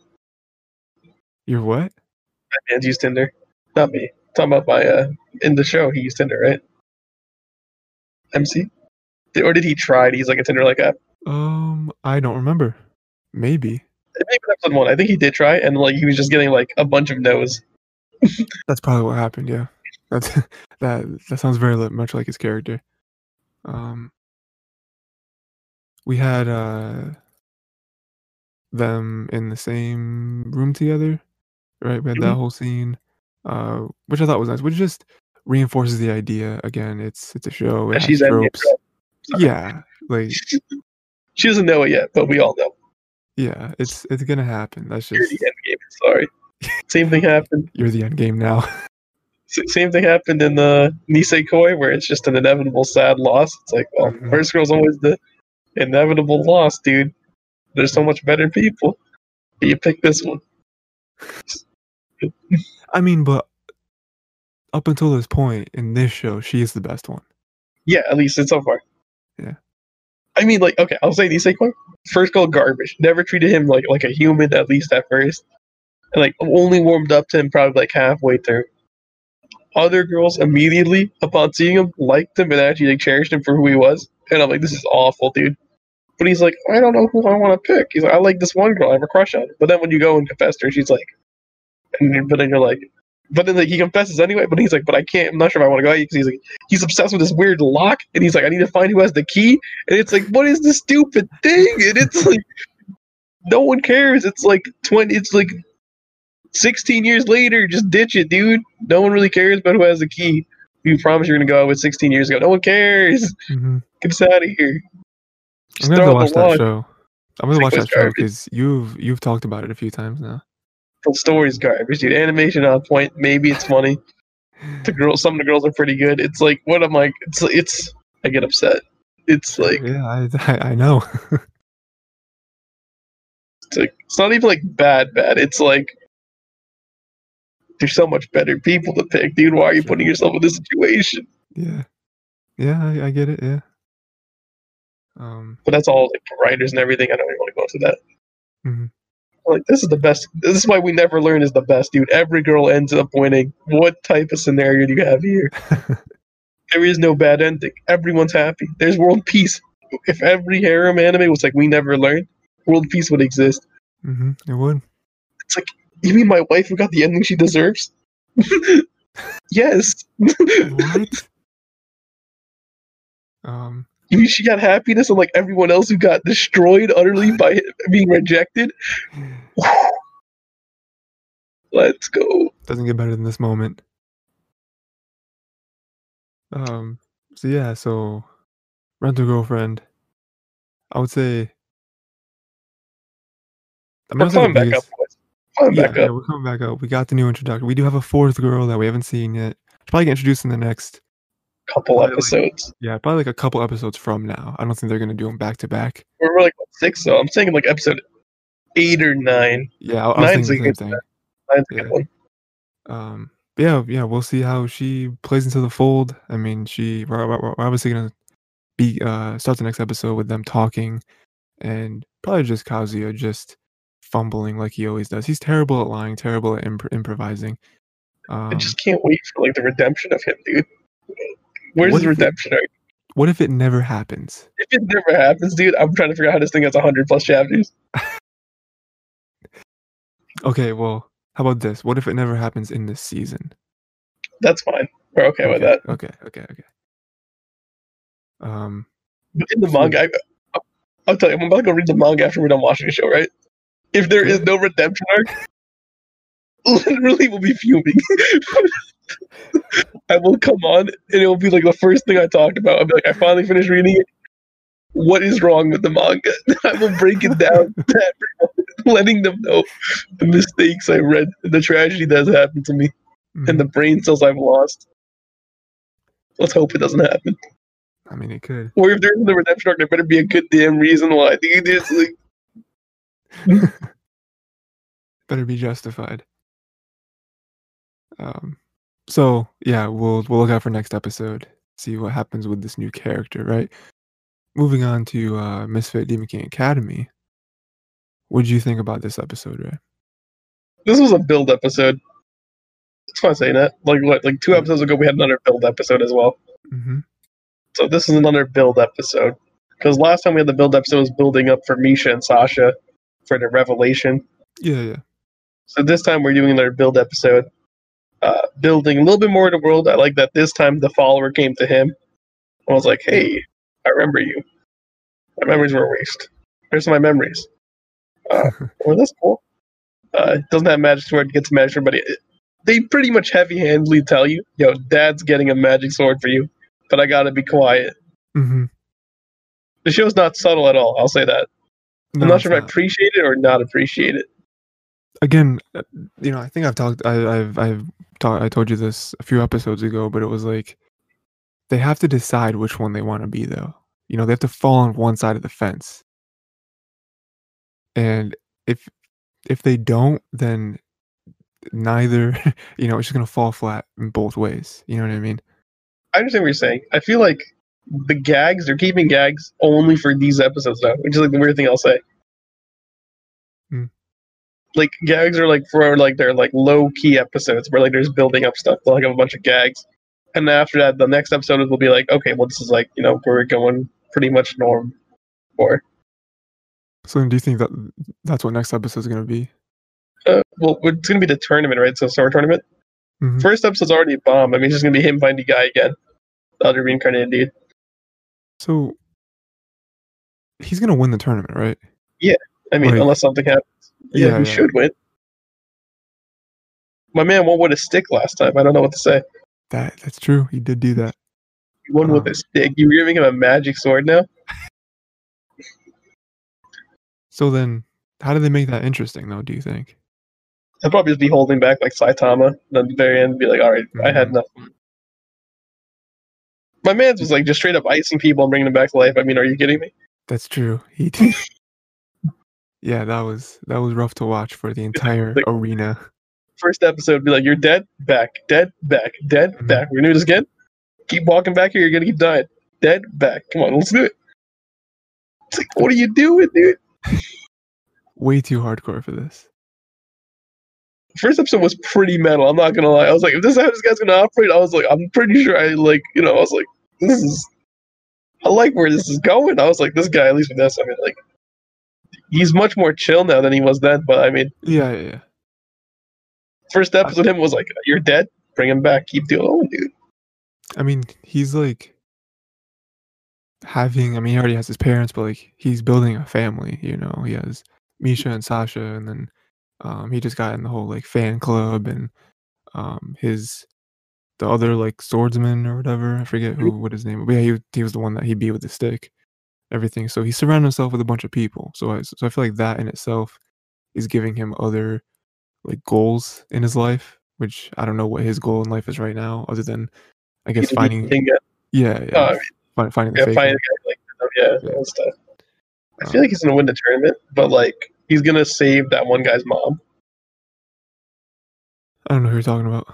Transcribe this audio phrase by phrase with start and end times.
[1.46, 1.92] you're what?
[1.92, 3.32] My man's used Tinder.
[3.76, 4.10] Not me.
[4.34, 5.08] Talking about my uh
[5.42, 6.60] in the show he used Tinder, right?
[8.34, 8.66] MC?
[9.42, 10.94] Or did he try to use like a Tinder like app?
[11.26, 12.74] Um, I don't remember.
[13.32, 13.82] Maybe
[14.16, 14.88] Maybe episode one.
[14.88, 17.20] I think he did try and like he was just getting like a bunch of
[17.20, 17.62] no's.
[18.66, 19.48] that's probably what happened.
[19.48, 19.66] Yeah,
[20.10, 20.28] that's
[20.80, 21.04] that.
[21.28, 22.82] That sounds very much like his character.
[23.64, 24.10] Um,
[26.06, 27.10] we had uh
[28.72, 31.20] them in the same room together,
[31.82, 32.02] right?
[32.02, 32.36] We had that Mhm.
[32.36, 32.98] whole scene,
[33.44, 34.62] uh, which I thought was nice.
[34.62, 35.04] Which just
[35.44, 37.00] reinforces the idea again.
[37.00, 37.90] It's it's a show.
[37.92, 38.64] It she's tropes.
[39.38, 40.30] Yeah, like
[41.34, 42.74] She doesn't know it yet, but we all know.
[43.36, 44.88] yeah, it's it's gonna happen.
[44.88, 45.78] That's You're just the end game.
[46.02, 46.26] Sorry.
[46.88, 47.70] Same thing happened.
[47.72, 48.64] you're the end game now.
[49.66, 53.50] Same thing happened in the Nisekoi, where it's just an inevitable sad loss.
[53.62, 54.30] It's like, well, Mhm.
[54.30, 55.18] first girl's always the
[55.76, 57.12] inevitable loss, dude.
[57.74, 58.98] There's so much better people.
[59.58, 60.40] But you pick this one.
[62.92, 63.48] I mean, but
[64.72, 67.22] up until this point in this show, she is the best one.
[67.86, 68.80] Yeah, at least it's so far.
[69.38, 69.54] Yeah.
[70.36, 71.72] I mean, like, okay, I'll say Nisekoi.
[72.12, 72.96] First girl garbage.
[73.00, 75.44] Never treated him like like a human, at least at first.
[76.14, 78.64] And like only warmed up to him probably like halfway through.
[79.76, 83.66] Other girls immediately upon seeing him liked him and actually like cherished him for who
[83.66, 84.08] he was.
[84.30, 85.56] And I'm like, this is awful, dude.
[86.18, 87.88] But he's like, I don't know who I want to pick.
[87.92, 88.90] He's like, I like this one girl.
[88.90, 89.54] I have a crush on her.
[89.58, 91.06] But then when you go and confess to her, she's like,
[91.98, 92.80] and but then you're like,
[93.30, 94.46] but then like, he confesses anyway.
[94.46, 95.30] But he's like, but I can't.
[95.32, 97.20] I'm not sure if I want to go out because he's like, he's obsessed with
[97.20, 99.60] this weird lock, and he's like, I need to find who has the key.
[99.88, 101.74] And it's like, what is this stupid thing?
[101.86, 102.40] And it's like,
[103.46, 104.24] no one cares.
[104.24, 105.14] It's like twenty.
[105.14, 105.50] It's like
[106.52, 107.66] sixteen years later.
[107.66, 108.60] Just ditch it, dude.
[108.88, 110.46] No one really cares about who has the key.
[110.84, 112.38] You promise you're gonna go out with sixteen years ago.
[112.38, 113.34] No one cares.
[113.50, 113.78] Mm-hmm.
[114.02, 114.82] Get us out of here.
[115.82, 116.58] I'm gonna throw go out watch that log.
[116.58, 116.86] show.
[117.40, 120.20] I'm gonna watch what's that show because you've you've talked about it a few times
[120.20, 120.42] now.
[121.04, 122.12] The story's garbage, dude.
[122.12, 123.12] Animation on point.
[123.16, 123.98] Maybe it's funny.
[124.84, 126.20] The girls, some of the girls are pretty good.
[126.20, 127.94] It's like, what I'm like, it's it's.
[128.24, 128.82] I get upset.
[129.26, 131.02] It's like yeah, I I, I know.
[133.70, 135.38] It's like it's not even like bad, bad.
[135.38, 135.96] It's like
[137.80, 139.54] there's so much better people to pick, dude.
[139.54, 141.26] Why are you putting yourself in this situation?
[141.56, 141.82] yeah,
[142.58, 143.40] yeah, I, I get it.
[143.42, 143.60] Yeah.
[145.18, 145.58] Um.
[145.64, 147.08] But that's all like writers and everything.
[147.12, 147.98] I don't even want to go into that.
[148.70, 148.90] Mhm.
[149.46, 150.28] Like this is the best.
[150.34, 152.10] This is why we never learn is the best, dude.
[152.10, 153.52] Every girl ends up winning.
[153.66, 155.50] What type of scenario do you have here?
[156.72, 157.72] there is no bad ending.
[157.88, 158.68] Everyone's happy.
[158.78, 159.60] There's world peace.
[160.06, 162.28] If every harem anime was like we never learned,
[162.66, 163.66] world peace would exist.
[164.06, 164.80] Mm-hmm, It would.
[166.02, 167.92] You mean my wife who got the ending she deserves?
[169.50, 170.04] yes.
[170.18, 171.28] What?
[173.44, 173.86] um.
[174.08, 178.08] You mean she got happiness and like everyone else who got destroyed utterly by being
[178.08, 178.72] rejected?
[181.72, 182.52] Let's go.
[182.66, 183.82] Doesn't get better than this moment.
[186.52, 186.98] Um.
[187.36, 187.74] So yeah.
[187.74, 188.24] So,
[189.00, 189.82] rental girlfriend.
[190.92, 191.52] I would say.
[194.10, 194.99] I mean, We're I'd say the coming back up, biggest- boys.
[195.60, 196.10] Coming Yeah, back yeah, up.
[196.12, 196.80] we're coming back up.
[196.80, 197.66] We got the new introduction.
[197.66, 199.56] We do have a fourth girl that we haven't seen yet.
[199.70, 201.00] She'll probably get introduced in the next.
[201.68, 202.72] Couple Probably like- episodes.
[202.80, 204.56] Yeah, probably like a couple episodes from now.
[204.58, 206.04] I don't think they're gonna do them back to back.
[206.20, 208.00] We're like six, so I'm saying like episode
[208.76, 209.68] eight or nine.
[209.78, 210.98] Yeah, I, I was Nine's thinking a the same thing.
[211.54, 211.82] Nine's a Yeah.
[211.82, 212.08] good one.
[212.86, 216.16] Um, yeah, yeah, we'll see how she plays into the fold.
[216.28, 218.12] I mean, she we're, we're we're obviously gonna
[218.76, 221.00] be uh start the next episode with them talking,
[221.60, 223.56] and probably just Kazuya just
[224.10, 225.26] fumbling like he always does.
[225.26, 227.58] He's terrible at lying, terrible at imp- improvising.
[228.28, 230.64] I Um, just can't wait for like the redemption of him, dude.
[231.74, 232.52] Where's the his if it- redemption
[233.14, 234.48] what if it never happens?
[234.58, 237.08] If it never happens, dude, I'm trying to figure out how this thing has 100
[237.08, 237.72] plus chapters.
[240.44, 241.84] Okay, well, how about this?
[241.84, 243.52] What if it never happens in this season?
[244.40, 244.88] That's fine.
[245.12, 245.80] We're okay, with that.
[245.88, 246.62] Okay, okay, okay.
[248.40, 248.86] Um,
[249.34, 250.04] But in the So- manga,
[250.54, 250.58] I,
[251.06, 252.92] I'll tell you, I'm about to go read the manga after we're done watching the
[252.92, 253.28] show, right?
[253.92, 255.48] If there is no redemption arc,
[256.66, 257.84] literally will be fuming.
[260.08, 262.78] I will come on and it will be like the first thing I talked about.
[262.78, 264.06] I'll be like, I finally finished reading it.
[264.92, 266.32] What is wrong with the manga?
[266.64, 269.62] I will break it down to everyone, letting them know
[270.18, 272.90] the mistakes I read, the tragedy that has happened to me,
[273.36, 273.48] mhm.
[273.48, 274.88] and the brain cells I've lost.
[276.38, 277.36] Let's hope it doesn't happen.
[278.10, 278.72] I mean, it could.
[278.74, 281.36] Or if there's no redemption arc, there better be a good damn reason why.
[281.36, 282.16] Dude, it's like,
[285.28, 286.24] better be justified.
[288.18, 288.56] Um,
[289.08, 291.46] so yeah, we'll we'll look out for next episode.
[291.78, 293.72] See what happens with this new character, right?
[294.54, 297.08] Moving on to uh, Misfit Demon King Academy.
[298.28, 299.78] What did you think about this episode, Ray?
[300.86, 302.00] this was a build episode.
[303.08, 303.74] It's fine saying that.
[303.84, 304.24] Like what?
[304.24, 306.38] Like two episodes ago, we had another build episode as well.
[306.72, 307.00] Mm-hmm.
[307.76, 309.34] So this is another build episode.
[309.70, 312.74] Because last time we had the build episode was building up for Misha and Sasha
[313.30, 314.24] for the revelation.
[314.60, 314.96] Yeah, yeah.
[315.66, 317.44] So this time we're doing another build episode,
[318.22, 319.86] uh, building a little bit more of the world.
[319.86, 321.94] I like that this time the follower came to him.
[322.68, 323.44] I was like, "Hey,
[323.86, 324.42] I remember you.
[325.40, 326.28] My memories were erased.
[326.72, 327.46] Here's my memories."
[328.28, 328.50] Uh,
[328.84, 329.40] well, that's cool.
[330.12, 331.32] Uh, it doesn't have magic sword.
[331.32, 332.04] Gets magic sword, but it,
[332.64, 336.50] they pretty much heavy-handedly tell you, "Yo, Dad's getting a magic sword for you,
[336.90, 337.94] but I gotta be quiet."
[338.36, 338.64] Mm-hmm.
[339.84, 340.96] The show's not subtle at all.
[340.98, 341.48] I'll say that.
[342.14, 344.26] I'm not sure if I appreciate it or not appreciate it.
[345.22, 345.82] again, uh,
[346.20, 347.84] you know, I think I've talked, I, I've, I've
[348.18, 350.76] talked, I told you this a few episodes ago, but it was like
[351.68, 353.74] they have to decide which one they want to be, though.
[354.08, 356.02] You know, they have to fall on one side of the fence,
[357.94, 358.34] and
[358.66, 358.88] if
[359.48, 360.78] if they don't, then
[361.72, 362.36] neither,
[362.76, 364.82] you know, it's just gonna fall flat in both ways.
[364.88, 365.40] You know what I mean?
[366.12, 366.80] I understand what you're saying.
[366.92, 367.40] I feel like
[367.86, 371.56] the gags they're keeping gags only for these episodes now, which is like the weird
[371.56, 371.98] thing I'll say.
[373.70, 373.84] Hmm.
[374.76, 378.44] Like gags are like for like they're like low key episodes where like there's building
[378.44, 378.78] up stuff.
[378.84, 379.84] They'll like have a bunch of gags,
[380.34, 383.02] and after that, the next episode will be like, okay, well this is like you
[383.02, 384.94] know where we're going pretty much norm
[385.56, 385.82] for.
[387.06, 387.70] So, do you think that
[388.24, 389.48] that's what next episode is gonna be?
[390.26, 391.96] Uh, well, it's gonna be the tournament, right?
[391.96, 392.62] So summer tournament.
[393.22, 393.42] Mhm.
[393.42, 394.54] First episode's already a bomb.
[394.54, 395.94] I mean, it's just gonna be him finding guy again,
[396.60, 397.52] the other reincarnated dude.
[398.60, 398.92] So
[400.58, 401.78] he's gonna win the tournament, right?
[402.20, 402.34] Yeah,
[402.72, 403.64] I mean, Like- unless something happens.
[404.12, 404.54] Yeah, Yeah, he yeah.
[404.54, 404.90] should win.
[407.14, 408.56] My man won with a stick last time.
[408.58, 409.22] I don't know what to say.
[409.70, 410.44] That that's true.
[410.50, 411.14] He did do that.
[411.86, 412.72] He won with Um, a stick.
[412.76, 414.26] You're giving him a magic sword now?
[417.30, 417.84] So then,
[418.20, 419.40] how do they make that interesting, though?
[419.42, 419.96] Do you think?
[420.84, 422.54] I'd probably just be holding back like Saitama.
[422.70, 424.30] Then at the very end, be like, all right, I had Mhm.
[424.32, 424.46] enough.
[426.84, 429.14] My man's was like just straight up icing people and bringing them back to life.
[429.16, 429.92] I mean, are you kidding me?
[430.28, 430.80] That's true.
[430.92, 431.34] He did.
[432.80, 435.98] yeah, that was that was rough to watch for the entire Like- arena.
[436.56, 439.66] First episode, be like, you're dead, back, dead, back, dead, Mhm.
[439.66, 439.90] back.
[439.90, 440.46] We're gonna do this again.
[441.08, 441.80] Keep walking back here.
[441.82, 442.44] You're gonna keep dying.
[442.82, 443.42] Dead, back.
[443.52, 444.12] Come on, let's do it.
[445.48, 446.76] It's like, what are you doing, dude?
[448.16, 449.48] Way too hardcore for this.
[451.18, 452.48] First episode was pretty metal.
[452.48, 453.06] I'm not gonna lie.
[453.06, 455.08] I was like, if this is how this guy's gonna operate, I was like, I'm
[455.10, 456.66] pretty sure I like, you know, I was like,
[457.00, 457.48] this is,
[458.44, 459.58] I like where this is going.
[459.58, 461.16] I was like, this guy, at least with this, I mean, like,
[462.30, 464.02] he's much more chill now than he was then.
[464.06, 465.18] But I mean, Yeah, yeah, yeah.
[466.72, 468.28] first episode him was like, you're dead.
[468.56, 469.06] Bring him back.
[469.06, 469.90] Keep doing, oh, dude.
[470.76, 471.94] I mean, he's like
[473.64, 474.16] having.
[474.16, 476.78] I mean, he already has his parents, but like he's building a family.
[476.82, 477.64] You know, he has
[477.98, 479.30] Misha and Sasha, and then
[479.82, 482.10] um, he just got in the whole like fan club and
[482.74, 483.64] um, his
[484.38, 486.16] the other like swordsman or whatever.
[486.16, 487.26] I forget who what his name.
[487.26, 489.10] But yeah, he was- he was the one that he beat with the stick.
[489.72, 490.08] Everything.
[490.08, 491.72] So he surrounded himself with a bunch of people.
[491.76, 493.38] So I so I feel like that in itself
[493.94, 495.02] is giving him other
[495.64, 497.18] like goals in his life.
[497.38, 499.88] Which I don't know what his goal in life is right now, other than
[500.46, 501.08] I guess finding
[501.72, 502.38] yeah, yeah, Oh,
[502.78, 503.98] I finding the yeah, finding guy like
[504.36, 504.82] yeah, Yeah.
[504.82, 505.14] stuff.
[506.02, 509.06] I Um, feel like he's gonna win the tournament, but like, he's gonna save that
[509.06, 509.80] one guy's mom.
[512.08, 512.86] I don't know who you're talking about.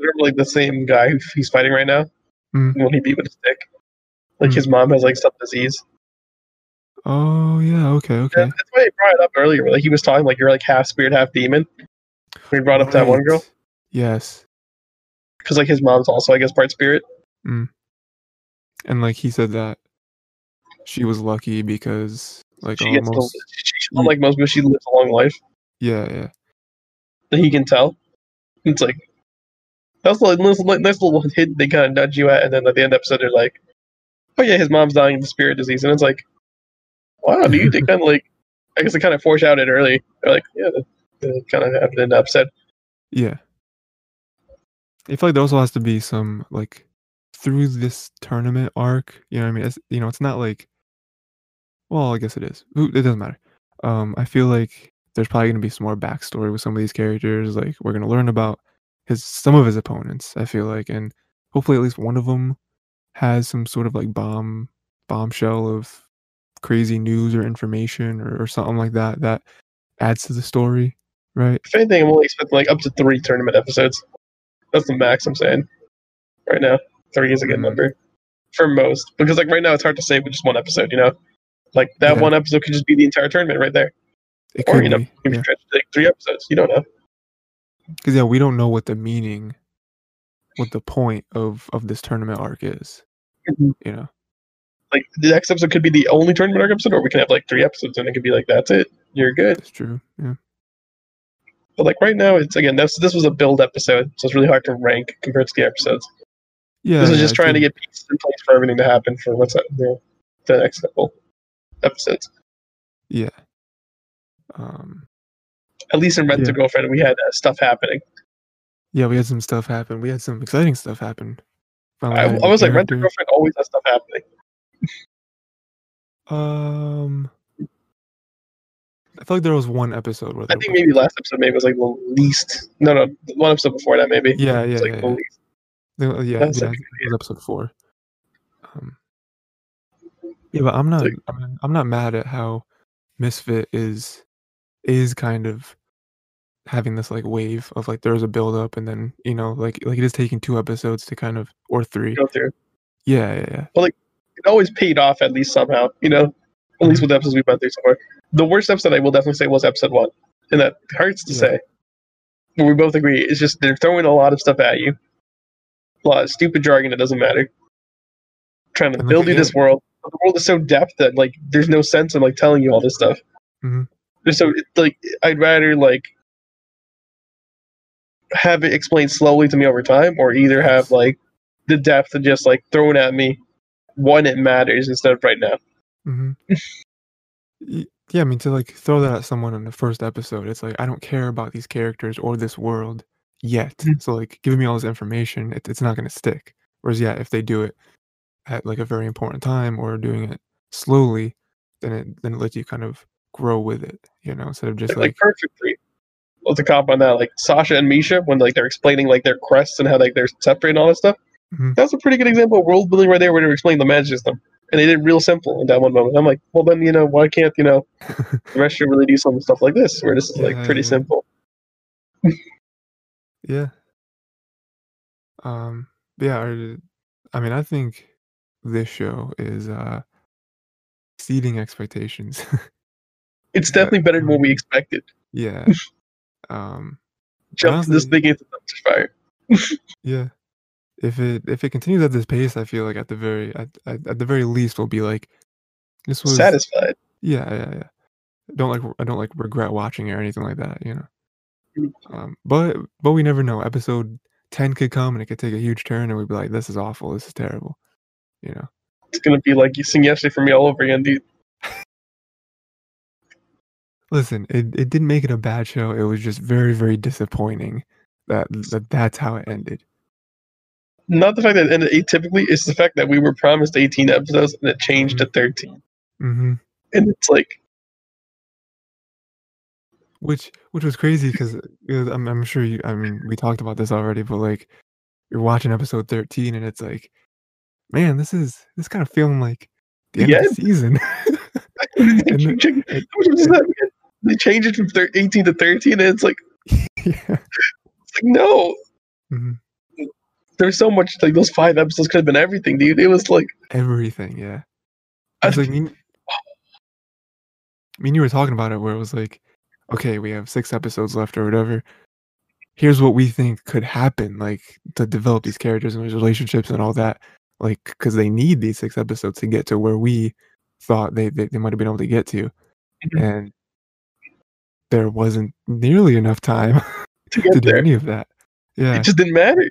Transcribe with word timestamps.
remember 0.00 0.24
like 0.24 0.34
the 0.36 0.44
same 0.44 0.86
guy 0.86 1.08
who 1.10 1.18
he's 1.36 1.48
fighting 1.50 1.70
right 1.72 1.86
now 1.86 2.04
Mm. 2.54 2.74
when 2.76 2.92
he 2.92 3.00
beat 3.00 3.16
with 3.16 3.26
a 3.26 3.30
stick. 3.30 3.58
Like 4.40 4.50
Mm. 4.50 4.54
his 4.54 4.66
mom 4.66 4.90
has 4.90 5.02
like 5.04 5.16
some 5.16 5.30
disease. 5.40 5.80
Oh 7.04 7.60
yeah, 7.60 7.88
okay, 7.90 8.14
Yeah, 8.16 8.20
okay. 8.22 8.44
that's 8.46 8.70
why 8.72 8.84
he 8.84 8.90
brought 8.96 9.14
it 9.14 9.20
up 9.20 9.30
earlier. 9.36 9.70
Like 9.70 9.82
he 9.82 9.90
was 9.90 10.02
talking 10.02 10.24
like 10.24 10.38
you're 10.38 10.50
like 10.50 10.62
half 10.62 10.86
spirit, 10.86 11.12
half 11.12 11.32
demon. 11.32 11.66
When 12.48 12.60
he 12.60 12.64
brought 12.64 12.80
up 12.80 12.90
that 12.92 13.06
one 13.06 13.22
girl 13.22 13.44
Yes. 13.90 14.44
because 15.38 15.58
like 15.58 15.68
his 15.68 15.82
mom's 15.82 16.08
also 16.08 16.32
I 16.32 16.38
guess 16.38 16.50
part 16.52 16.70
spirit. 16.70 17.02
And 17.44 17.68
like 19.00 19.16
he 19.16 19.30
said 19.30 19.52
that 19.52 19.78
she 20.86 21.04
was 21.04 21.20
lucky 21.20 21.62
because 21.62 22.42
like 22.62 22.78
She 22.78 22.84
almost 22.86 23.36
she, 23.94 24.00
unlike 24.00 24.18
most 24.18 24.36
people, 24.36 24.46
she 24.46 24.60
lives 24.62 24.84
a 24.86 24.96
long 24.96 25.10
life. 25.10 25.34
yeah, 25.80 26.12
yeah. 26.12 26.28
That 27.30 27.40
he 27.40 27.50
can 27.50 27.64
tell. 27.64 27.96
It's 28.64 28.82
like 28.82 28.96
that's 30.02 30.20
like 30.20 30.38
nice, 30.38 30.60
nice 30.60 31.00
little 31.02 31.24
hint 31.34 31.58
they 31.58 31.66
kind 31.66 31.86
of 31.86 31.92
nudge 31.92 32.16
you 32.16 32.30
at, 32.30 32.42
and 32.42 32.52
then 32.52 32.66
at 32.66 32.74
the 32.74 32.82
end 32.82 32.92
of 32.92 32.98
the 32.98 33.02
episode 33.02 33.20
they're 33.20 33.30
like, 33.30 33.60
"Oh 34.38 34.42
yeah, 34.42 34.56
his 34.56 34.70
mom's 34.70 34.94
dying 34.94 35.16
of 35.18 35.28
spirit 35.28 35.56
disease," 35.56 35.84
and 35.84 35.92
it's 35.92 36.02
like, 36.02 36.22
"Wow, 37.22 37.46
dude!" 37.46 37.72
they 37.72 37.80
kind 37.88 38.00
of 38.00 38.06
like, 38.06 38.24
I 38.78 38.82
guess 38.82 38.92
they 38.92 38.98
kind 39.00 39.14
of 39.14 39.22
foreshadowed 39.22 39.66
it 39.66 39.70
early. 39.70 40.02
They're 40.22 40.34
like, 40.34 40.44
"Yeah, 40.54 40.68
they 41.20 41.40
kind 41.50 41.64
of 41.64 41.72
happened 41.74 41.98
in 42.00 42.08
the 42.10 42.18
episode." 42.18 42.48
Yeah. 43.10 43.36
I 45.08 45.16
feel 45.16 45.28
like 45.28 45.34
there 45.34 45.42
also 45.42 45.60
has 45.60 45.70
to 45.72 45.80
be 45.80 46.00
some 46.00 46.46
like 46.50 46.86
through 47.34 47.68
this 47.68 48.10
tournament 48.20 48.72
arc, 48.74 49.22
you 49.28 49.38
know 49.38 49.44
what 49.44 49.50
I 49.50 49.52
mean? 49.52 49.64
It's, 49.66 49.78
you 49.90 50.00
know, 50.00 50.08
it's 50.08 50.20
not 50.20 50.38
like 50.38 50.68
well, 51.90 52.14
I 52.14 52.18
guess 52.18 52.36
it 52.36 52.42
is. 52.42 52.64
It 52.76 52.92
doesn't 52.92 53.18
matter. 53.18 53.38
Um, 53.84 54.14
I 54.16 54.24
feel 54.24 54.46
like 54.46 54.92
there's 55.14 55.28
probably 55.28 55.50
gonna 55.50 55.60
be 55.60 55.68
some 55.68 55.84
more 55.84 55.96
backstory 55.96 56.50
with 56.50 56.60
some 56.60 56.74
of 56.74 56.80
these 56.80 56.92
characters. 56.92 57.54
Like 57.56 57.76
we're 57.82 57.92
gonna 57.92 58.08
learn 58.08 58.28
about 58.28 58.58
his 59.06 59.22
some 59.24 59.54
of 59.54 59.66
his 59.66 59.76
opponents. 59.76 60.36
I 60.36 60.44
feel 60.46 60.64
like, 60.64 60.88
and 60.88 61.12
hopefully 61.50 61.76
at 61.76 61.82
least 61.84 61.98
one 61.98 62.16
of 62.16 62.26
them 62.26 62.56
has 63.14 63.46
some 63.48 63.66
sort 63.66 63.86
of 63.86 63.94
like 63.94 64.12
bomb 64.12 64.68
bombshell 65.08 65.68
of 65.68 66.02
crazy 66.62 66.98
news 66.98 67.34
or 67.34 67.42
information 67.46 68.20
or, 68.20 68.42
or 68.42 68.46
something 68.46 68.76
like 68.78 68.92
that 68.92 69.20
that 69.20 69.42
adds 70.00 70.22
to 70.22 70.32
the 70.32 70.42
story, 70.42 70.96
right? 71.34 71.60
If 71.66 71.74
anything, 71.74 72.02
I'm 72.02 72.10
only 72.10 72.24
expecting 72.24 72.56
like 72.56 72.70
up 72.70 72.78
to 72.80 72.90
three 72.90 73.20
tournament 73.20 73.56
episodes. 73.56 74.02
That's 74.72 74.86
the 74.86 74.96
max 74.96 75.26
I'm 75.26 75.34
saying 75.36 75.68
right 76.50 76.60
now. 76.60 76.78
Three 77.14 77.32
is 77.32 77.42
a 77.42 77.46
good 77.46 77.58
Mhm. 77.58 77.62
number 77.62 77.96
for 78.54 78.66
most 78.66 79.12
because 79.18 79.36
like 79.36 79.48
right 79.48 79.62
now 79.62 79.74
it's 79.74 79.82
hard 79.82 79.96
to 79.96 80.02
say 80.02 80.18
with 80.20 80.32
just 80.32 80.44
one 80.44 80.56
episode. 80.56 80.90
You 80.90 80.96
know, 80.98 81.12
like 81.74 81.90
that 82.00 82.16
Yeah. 82.16 82.22
one 82.22 82.34
episode 82.34 82.62
could 82.62 82.72
just 82.72 82.86
be 82.86 82.94
the 82.94 83.04
entire 83.04 83.28
tournament 83.28 83.58
right 83.60 83.72
there, 83.72 83.92
It 84.54 84.64
or 84.68 84.74
could 84.74 84.84
you 84.84 84.88
know, 84.90 84.98
yeah. 85.24 85.42
like 85.72 85.86
three 85.92 86.06
episodes. 86.06 86.46
You 86.50 86.56
don't 86.56 86.70
know. 86.70 86.84
because 87.96 88.14
yeah, 88.14 88.22
we 88.22 88.38
don't 88.38 88.56
know 88.56 88.68
what 88.68 88.86
the 88.86 88.94
meaning, 88.94 89.54
what 90.56 90.70
the 90.70 90.80
point 90.80 91.24
of 91.34 91.68
of 91.72 91.86
this 91.88 92.00
tournament 92.02 92.40
arc 92.40 92.62
is. 92.62 93.02
Mhm. 93.50 93.74
You 93.84 93.92
know, 93.92 94.08
Like 94.92 95.06
the 95.16 95.30
next 95.30 95.50
episode 95.50 95.70
could 95.70 95.82
be 95.82 95.90
the 95.90 96.08
only 96.08 96.32
tournament 96.34 96.62
arc 96.62 96.70
episode, 96.72 96.92
or 96.92 97.02
we 97.02 97.10
can 97.10 97.20
have 97.20 97.30
like 97.30 97.46
three 97.48 97.64
episodes 97.64 97.98
and 97.98 98.08
it 98.08 98.12
could 98.12 98.22
be 98.22 98.30
like 98.30 98.46
that's 98.46 98.70
it. 98.70 98.90
You're 99.12 99.32
good. 99.34 99.58
it's 99.58 99.70
true. 99.70 100.00
Yeah, 100.22 100.34
But 101.76 101.86
like 101.86 101.96
right 102.00 102.16
now, 102.16 102.36
it's 102.36 102.56
again 102.56 102.76
this 102.76 102.98
this 102.98 103.14
was 103.14 103.24
a 103.24 103.30
build 103.30 103.60
episode, 103.60 104.12
so 104.16 104.26
it's 104.26 104.34
really 104.34 104.46
hard 104.48 104.64
to 104.64 104.74
rank 104.74 105.16
compared 105.22 105.46
to 105.48 105.52
the 105.56 105.64
episodes. 105.66 106.08
yeah. 106.84 107.00
this 107.00 107.10
is 107.10 107.18
just 107.18 107.34
I 107.34 107.42
trying 107.44 107.54
to 107.54 107.60
get 107.60 107.74
pieces 107.74 108.06
in 108.10 108.16
place 108.18 108.36
for 108.44 108.54
everything 108.54 108.76
to 108.76 108.84
happen 108.84 109.16
for 109.18 109.34
what's 109.36 109.54
that, 109.54 109.64
the, 109.76 109.98
the 110.46 110.58
next 110.58 110.80
couple 110.80 111.12
episodes. 111.84 112.30
Yeah. 113.08 113.30
Um. 114.54 115.06
At 115.92 116.00
least 116.00 116.18
in 116.18 116.26
Rent 116.26 116.40
Yeah. 116.40 116.46
to 116.46 116.52
Girlfriend, 116.52 116.90
we 116.90 116.98
had 116.98 117.12
uh, 117.12 117.30
stuff 117.30 117.58
happening. 117.60 118.00
Yeah, 118.92 119.06
we 119.06 119.16
had 119.16 119.26
some 119.26 119.40
stuff 119.40 119.66
happen. 119.66 120.00
We 120.00 120.08
had 120.08 120.22
some 120.22 120.40
exciting 120.42 120.74
stuff 120.74 120.98
happen. 121.00 121.38
Finally 122.00 122.20
I, 122.20 122.24
a 122.24 122.40
I 122.44 122.48
was 122.48 122.62
like, 122.62 122.72
Rent 122.72 122.90
a 122.90 122.96
Girlfriend 122.96 123.28
always 123.32 123.52
has 123.56 123.66
stuff 123.66 123.82
happening. 123.84 124.22
Um. 126.28 127.30
I 129.20 129.24
feel 129.24 129.36
like 129.36 129.44
there 129.44 129.54
was 129.54 129.68
one 129.68 129.94
episode 129.94 130.34
where 130.34 130.46
I 130.50 130.56
think 130.56 130.72
maybe 130.72 130.92
last 130.92 131.14
episode 131.18 131.38
maybe 131.38 131.54
was 131.54 131.62
like 131.64 131.76
the 131.76 131.96
least. 132.16 132.70
No, 132.80 132.94
no, 132.94 133.06
one 133.36 133.52
episode 133.52 133.76
before 133.76 133.96
that 133.96 134.08
maybe. 134.08 134.34
Yeah, 134.38 134.64
yeah, 134.64 134.74
It's 134.74 134.82
like 134.82 134.92
yeah. 134.94 135.00
the 135.00 135.06
yeah. 135.06 135.14
least. 135.14 135.38
Yeah, 135.98 136.22
yeah, 136.22 136.42
it 136.42 136.48
was 136.48 137.14
episode 137.14 137.42
four. 137.42 137.70
Yeah, 140.54 140.62
but 140.62 140.74
I'm 140.74 140.88
not. 140.88 141.02
like- 141.02 141.14
I'm 141.62 141.72
not 141.72 141.86
mad 141.86 142.14
at 142.14 142.26
how 142.26 142.64
Misfit 143.18 143.68
is 143.72 144.22
is 144.84 145.14
kind 145.14 145.46
of 145.46 145.74
having 146.66 146.94
this 146.94 147.10
like 147.10 147.24
wave 147.26 147.72
of 147.76 147.88
like 147.88 148.00
there's 148.02 148.22
a 148.22 148.28
build 148.28 148.54
up 148.54 148.76
and 148.76 148.86
then 148.88 149.12
you 149.24 149.34
know 149.34 149.52
like 149.52 149.78
like 149.84 149.98
it 149.98 150.04
is 150.04 150.12
taking 150.12 150.40
two 150.40 150.58
episodes 150.58 151.04
to 151.06 151.16
kind 151.16 151.36
of 151.38 151.48
or 151.68 151.84
three. 151.84 152.14
Go 152.14 152.26
through. 152.26 152.50
Yeah, 153.06 153.34
yeah, 153.34 153.46
yeah. 153.50 153.66
Well, 153.74 153.82
like 153.84 153.94
it 154.36 154.46
always 154.48 154.70
paid 154.70 154.98
off 154.98 155.20
at 155.22 155.32
least 155.32 155.52
somehow. 155.52 155.88
You 156.00 156.08
know, 156.08 156.24
at 156.24 156.30
Mm-hmm. 156.80 156.88
least 156.88 157.02
with 157.02 157.10
the 157.10 157.14
episodes 157.14 157.34
we've 157.36 157.44
been 157.46 157.58
through 157.58 157.70
so 157.70 157.82
far. 157.84 157.98
The 158.32 158.44
worst 158.44 158.68
episode 158.70 158.92
I 158.92 158.98
will 158.98 159.10
definitely 159.12 159.34
say 159.34 159.46
was 159.46 159.64
episode 159.64 159.92
one, 159.92 160.08
and 160.50 160.60
that 160.60 160.74
hurts 160.90 161.22
to 161.24 161.32
Yeah. 161.32 161.38
say. 161.38 161.60
But 162.56 162.64
we 162.66 162.74
both 162.74 162.94
agree 162.94 163.20
it's 163.20 163.38
just 163.40 163.60
they're 163.60 163.76
throwing 163.76 164.04
a 164.06 164.12
lot 164.14 164.32
of 164.32 164.40
stuff 164.40 164.58
at 164.60 164.78
you, 164.80 164.96
a 166.04 166.08
lot 166.08 166.24
of 166.24 166.30
stupid 166.30 166.62
jargon 166.62 166.90
that 166.90 166.96
doesn't 166.98 167.18
matter. 167.18 167.50
Trying 168.74 168.92
to 168.92 168.98
And, 168.98 169.06
like, 169.08 169.12
build 169.12 169.26
you 169.26 169.32
yeah. 169.34 169.38
this 169.38 169.54
world. 169.54 169.82
The 170.04 170.18
world 170.24 170.36
is 170.36 170.44
so 170.44 170.58
depth 170.58 170.92
that 170.98 171.16
like 171.16 171.34
there's 171.48 171.68
no 171.68 171.82
sense 171.82 172.14
in 172.14 172.22
like 172.22 172.36
telling 172.36 172.62
you 172.62 172.72
all 172.72 172.80
this 172.80 172.94
stuff. 172.94 173.18
Mhm. 173.64 173.88
There's 174.24 174.38
so 174.38 174.52
like 174.76 174.98
I'd 175.22 175.38
rather 175.38 175.74
like 175.76 176.04
have 178.32 178.64
it 178.64 178.72
explained 178.72 179.10
slowly 179.10 179.48
to 179.48 179.56
me 179.56 179.66
over 179.66 179.82
time, 179.82 180.16
or 180.18 180.32
either 180.34 180.60
have 180.62 180.90
like 180.90 181.18
the 181.68 181.76
depth 181.76 182.14
and 182.14 182.24
just 182.24 182.46
like 182.46 182.64
thrown 182.72 182.96
at 182.96 183.14
me 183.14 183.38
when 183.96 184.26
it 184.26 184.36
matters 184.36 184.88
instead 184.88 185.12
of 185.12 185.22
right 185.24 185.38
now. 185.38 185.56
hmm 186.04 186.32
yeah, 187.60 188.20
I 188.20 188.24
mean 188.24 188.38
to 188.40 188.50
like 188.50 188.72
throw 188.72 189.00
that 189.00 189.12
at 189.14 189.24
someone 189.24 189.54
in 189.54 189.64
the 189.64 189.72
first 189.72 190.02
episode, 190.02 190.48
it's 190.48 190.62
like 190.62 190.76
I 190.78 190.84
don't 190.86 191.00
care 191.00 191.28
about 191.28 191.52
these 191.52 191.66
characters 191.66 192.18
or 192.18 192.36
this 192.36 192.58
world 192.58 193.04
yet. 193.42 193.76
Mhm. 193.78 194.02
So 194.02 194.14
like 194.14 194.38
giving 194.42 194.58
me 194.58 194.66
all 194.66 194.74
this 194.74 194.84
information, 194.84 195.52
it, 195.52 195.68
it's 195.68 195.80
not 195.80 195.96
going 195.96 196.08
to 196.08 196.14
stick. 196.14 196.54
Whereas 196.82 197.00
yeah, 197.00 197.14
if 197.14 197.30
they 197.30 197.40
do 197.40 197.62
it 197.62 197.74
at 198.46 198.66
like 198.66 198.78
a 198.78 198.84
very 198.84 199.06
important 199.06 199.42
time 199.42 199.78
or 199.78 199.96
doing 199.96 200.32
it 200.32 200.40
slowly, 200.72 201.36
then 201.80 201.92
it 201.92 202.22
then 202.22 202.34
it 202.34 202.38
lets 202.38 202.56
you 202.56 202.64
kind 202.64 202.84
of 202.84 203.04
grow 203.32 203.58
with 203.58 203.82
it, 203.82 204.08
you 204.22 204.34
know, 204.34 204.46
instead 204.48 204.70
of 204.70 204.76
just 204.76 204.96
like, 204.96 205.08
like 205.08 205.16
perfectly. 205.16 205.76
What's 206.42 206.58
the 206.58 206.64
cop 206.64 206.90
on 206.90 206.98
that? 206.98 207.12
Like 207.12 207.30
Sasha 207.38 207.76
and 207.76 207.88
Misha, 207.88 208.20
when 208.26 208.38
like 208.38 208.54
they're 208.54 208.66
explaining 208.66 209.08
like 209.08 209.22
their 209.24 209.38
quests 209.40 209.78
and 209.78 209.88
how 209.88 209.98
like 209.98 210.14
they're 210.14 210.28
separate 210.40 210.70
and 210.70 210.78
all 210.78 210.88
that 210.88 210.96
stuff. 210.96 211.16
Mhm. 211.54 211.74
That's 211.74 211.92
a 211.94 211.98
pretty 211.98 212.16
good 212.18 212.26
example 212.26 212.58
of 212.58 212.66
world 212.66 212.90
building 212.90 213.08
right 213.08 213.18
there, 213.18 213.32
where 213.32 213.40
they're 213.42 213.52
explaining 213.52 213.78
the 213.78 213.84
magic 213.86 214.08
system, 214.08 214.40
and 214.70 214.78
they 214.78 214.84
did 214.86 214.98
it 215.00 215.02
real 215.02 215.20
simple 215.20 215.60
in 215.60 215.66
that 215.68 215.80
one 215.80 215.92
moment. 215.92 216.16
I'm 216.18 216.26
like, 216.26 216.40
well 216.52 216.64
then 216.64 216.82
you 216.82 216.92
know 216.92 217.06
why 217.06 217.28
can't 217.28 217.52
you 217.56 217.64
know 217.64 217.86
the 218.08 218.60
rest 218.60 218.76
should 218.76 218.90
really 218.90 219.06
do 219.06 219.16
some 219.16 219.40
stuff 219.40 219.62
like 219.62 219.74
this, 219.74 220.02
where 220.02 220.14
this 220.14 220.28
is 220.30 220.36
like 220.38 220.54
Yeah, 220.56 220.64
pretty 220.66 220.80
yeah. 220.82 220.86
simple. 220.86 221.24
yeah. 223.48 223.66
Um 225.42 225.88
yeah, 226.18 226.38
I 227.32 227.40
mean 227.40 227.52
I 227.52 227.62
think 227.62 228.06
this 228.64 228.88
show 228.88 229.32
is 229.38 229.68
uh 229.68 230.02
exceeding 231.18 231.58
expectations. 231.58 232.44
It's 233.52 233.70
definitely 233.70 234.00
better 234.00 234.18
than 234.18 234.26
what 234.28 234.40
we 234.40 234.50
expected. 234.50 235.04
yeah. 235.32 235.66
Um 236.50 236.98
Jump 237.54 237.84
to 237.84 237.90
this 237.92 238.04
thing 238.04 238.24
into 238.24 238.44
dumpster 238.44 238.82
fire. 238.82 239.14
Yeah. 240.02 240.28
If 241.02 241.18
it 241.20 241.42
if 241.48 241.62
it 241.64 241.70
continues 241.70 242.02
at 242.02 242.12
this 242.12 242.26
pace, 242.26 242.56
I 242.56 242.64
feel 242.64 242.84
like 242.84 242.96
at 242.96 243.08
the 243.08 243.14
very 243.16 243.54
at, 243.54 243.68
at, 243.86 244.06
at 244.06 244.18
the 244.18 244.24
very 244.26 244.44
least 244.44 244.76
we'll 244.78 244.86
be 244.88 245.00
like 245.02 245.28
this 246.06 246.22
was 246.24 246.36
Satisfied. 246.36 246.96
yeah 247.22 247.52
yeah 247.54 247.74
yeah. 247.74 247.88
Don't 248.56 248.70
like 248.70 248.94
I 248.98 249.04
don't 249.04 249.18
like 249.18 249.30
regret 249.36 249.70
watching 249.72 250.08
it 250.08 250.12
or 250.12 250.20
anything 250.20 250.42
like 250.42 250.56
that, 250.58 250.84
you 250.84 250.94
know. 250.94 251.06
Mm. 251.78 251.92
Um, 252.10 252.36
but 252.44 252.76
but 253.02 253.12
we 253.12 253.22
never 253.22 253.42
know. 253.42 253.60
Episode 253.62 254.18
ten 254.50 254.74
could 254.74 254.90
come 254.90 255.14
and 255.14 255.22
it 255.22 255.26
could 255.26 255.38
take 255.38 255.54
a 255.54 255.58
huge 255.58 255.84
turn, 255.84 256.10
and 256.10 256.18
we'd 256.18 256.28
be 256.28 256.34
like, 256.34 256.50
"This 256.50 256.68
is 256.68 256.76
awful. 256.76 257.12
This 257.12 257.26
is 257.26 257.32
terrible," 257.34 257.78
you 258.44 258.52
know. 258.54 258.68
It's 259.08 259.20
gonna 259.20 259.40
be 259.40 259.54
like 259.54 259.76
you 259.76 259.84
sing 259.84 260.04
yesterday 260.04 260.32
for 260.32 260.42
me 260.42 260.52
all 260.52 260.66
over 260.66 260.82
again, 260.82 261.02
dude. 261.02 261.22
Listen, 264.10 264.46
it 264.50 264.66
it 264.78 264.90
didn't 264.90 265.08
make 265.08 265.24
it 265.24 265.30
a 265.30 265.36
bad 265.36 265.66
show. 265.66 265.90
It 265.92 266.02
was 266.02 266.20
just 266.20 266.38
very 266.38 266.74
very 266.74 266.96
disappointing 266.96 267.84
that 268.28 268.46
that 268.70 268.88
that's 268.90 269.18
how 269.18 269.36
it 269.36 269.48
ended. 269.48 269.82
Not 271.08 271.36
the 271.36 271.42
fact 271.42 271.56
that 271.56 271.66
it 271.66 271.72
ended 271.72 271.92
atypically, 271.92 272.46
it's 272.48 272.64
the 272.64 272.74
fact 272.74 272.96
that 272.96 273.08
we 273.08 273.18
were 273.18 273.34
promised 273.34 273.76
18 273.76 274.08
episodes 274.10 274.56
and 274.60 274.70
it 274.70 274.78
changed 274.78 275.18
to 275.18 275.26
13. 275.26 275.82
hmm 276.20 276.54
And 276.94 277.10
it's 277.10 277.28
like, 277.28 277.60
Which 280.20 280.50
which 280.70 280.84
was 280.84 280.96
crazy 280.96 281.30
because 281.30 281.54
I'm 281.88 282.26
I'm 282.28 282.44
sure 282.44 282.64
you. 282.64 282.80
I 282.84 282.94
mean, 282.94 283.20
we 283.26 283.36
talked 283.36 283.60
about 283.60 283.76
this 283.76 283.92
already, 283.92 284.22
but 284.22 284.36
like 284.38 284.68
you're 285.30 285.42
watching 285.42 285.72
episode 285.72 286.08
13 286.08 286.54
and 286.54 286.64
it's 286.64 286.80
like, 286.80 287.10
man, 287.94 288.16
this 288.18 288.34
is 288.34 288.66
this 288.76 288.88
kind 288.88 289.00
of 289.02 289.08
feeling 289.10 289.40
like 289.40 289.68
the 290.12 290.24
end 290.24 290.32
of 290.32 290.44
the 290.48 290.54
season. 290.54 290.98
And 291.96 292.20
then- 292.20 292.58
Check- 292.58 292.74
how 292.88 292.94
much 292.94 293.28
was 293.28 293.46
that 293.46 293.60
again? 293.62 293.90
they 294.22 294.34
change 294.36 294.64
it 294.66 294.74
from 294.76 294.88
thir- 294.88 295.10
18 295.14 295.44
to 295.44 295.52
13 295.52 295.92
and 295.94 296.02
it's 296.02 296.22
like 296.22 296.36
yeah. 296.68 296.84
it's 297.04 298.14
like 298.16 298.22
no 298.24 298.74
Mhm. 299.32 299.58
there's 300.58 300.78
so 300.78 300.90
much 300.90 301.14
like 301.20 301.34
those 301.34 301.50
five 301.50 301.76
episodes 301.78 302.08
could 302.08 302.18
have 302.18 302.24
been 302.24 302.36
everything, 302.36 302.78
dude. 302.78 302.98
It 303.00 303.08
was 303.08 303.28
like 303.30 303.46
Everything, 303.72 304.38
yeah. 304.38 304.62
I- 305.42 305.48
It's 305.48 305.56
like 305.58 305.68
me, 305.68 305.80
me 305.80 305.90
and 308.04 308.14
you 308.16 308.22
were 308.22 308.28
talking 308.28 308.54
about 308.54 308.72
it 308.72 308.78
where 308.78 308.94
it 308.94 308.98
was 308.98 309.12
like, 309.14 309.40
okay, 309.92 310.18
we 310.18 310.30
have 310.30 310.48
six 310.48 310.72
episodes 310.72 311.14
left 311.14 311.36
or 311.36 311.44
whatever. 311.44 311.82
Here's 312.76 313.00
what 313.02 313.14
we 313.14 313.28
think 313.28 313.62
could 313.64 313.84
happen, 313.84 314.38
like 314.38 314.62
to 314.96 315.06
develop 315.06 315.44
these 315.44 315.58
characters 315.58 315.94
and 315.94 316.04
these 316.04 316.14
relationships 316.14 316.70
and 316.70 316.80
all 316.82 316.92
that, 316.94 317.20
like 317.60 317.80
because 317.84 318.14
they 318.14 318.28
need 318.30 318.60
these 318.60 318.78
six 318.78 318.98
episodes 318.98 319.38
to 319.40 319.46
get 319.46 319.66
to 319.66 319.78
where 319.78 319.98
we 319.98 320.34
thought 320.82 321.14
they 321.14 321.30
they, 321.30 321.46
they 321.46 321.58
might 321.58 321.72
have 321.72 321.78
been 321.78 321.88
able 321.88 321.98
to 321.98 322.06
get 322.06 322.26
to, 322.28 322.50
Mhm. 323.06 323.20
and 323.22 323.52
there 324.90 325.08
wasn't 325.08 325.54
nearly 325.66 326.16
enough 326.16 326.40
time 326.40 326.80
to 327.30 327.42
get 327.42 327.52
to 327.52 327.60
do 327.60 327.70
there. 327.70 327.78
any 327.78 327.94
of 327.94 328.04
that. 328.04 328.28
Yeah. 328.76 328.96
It 328.96 329.02
just 329.02 329.16
didn't 329.16 329.32
matter. 329.34 329.70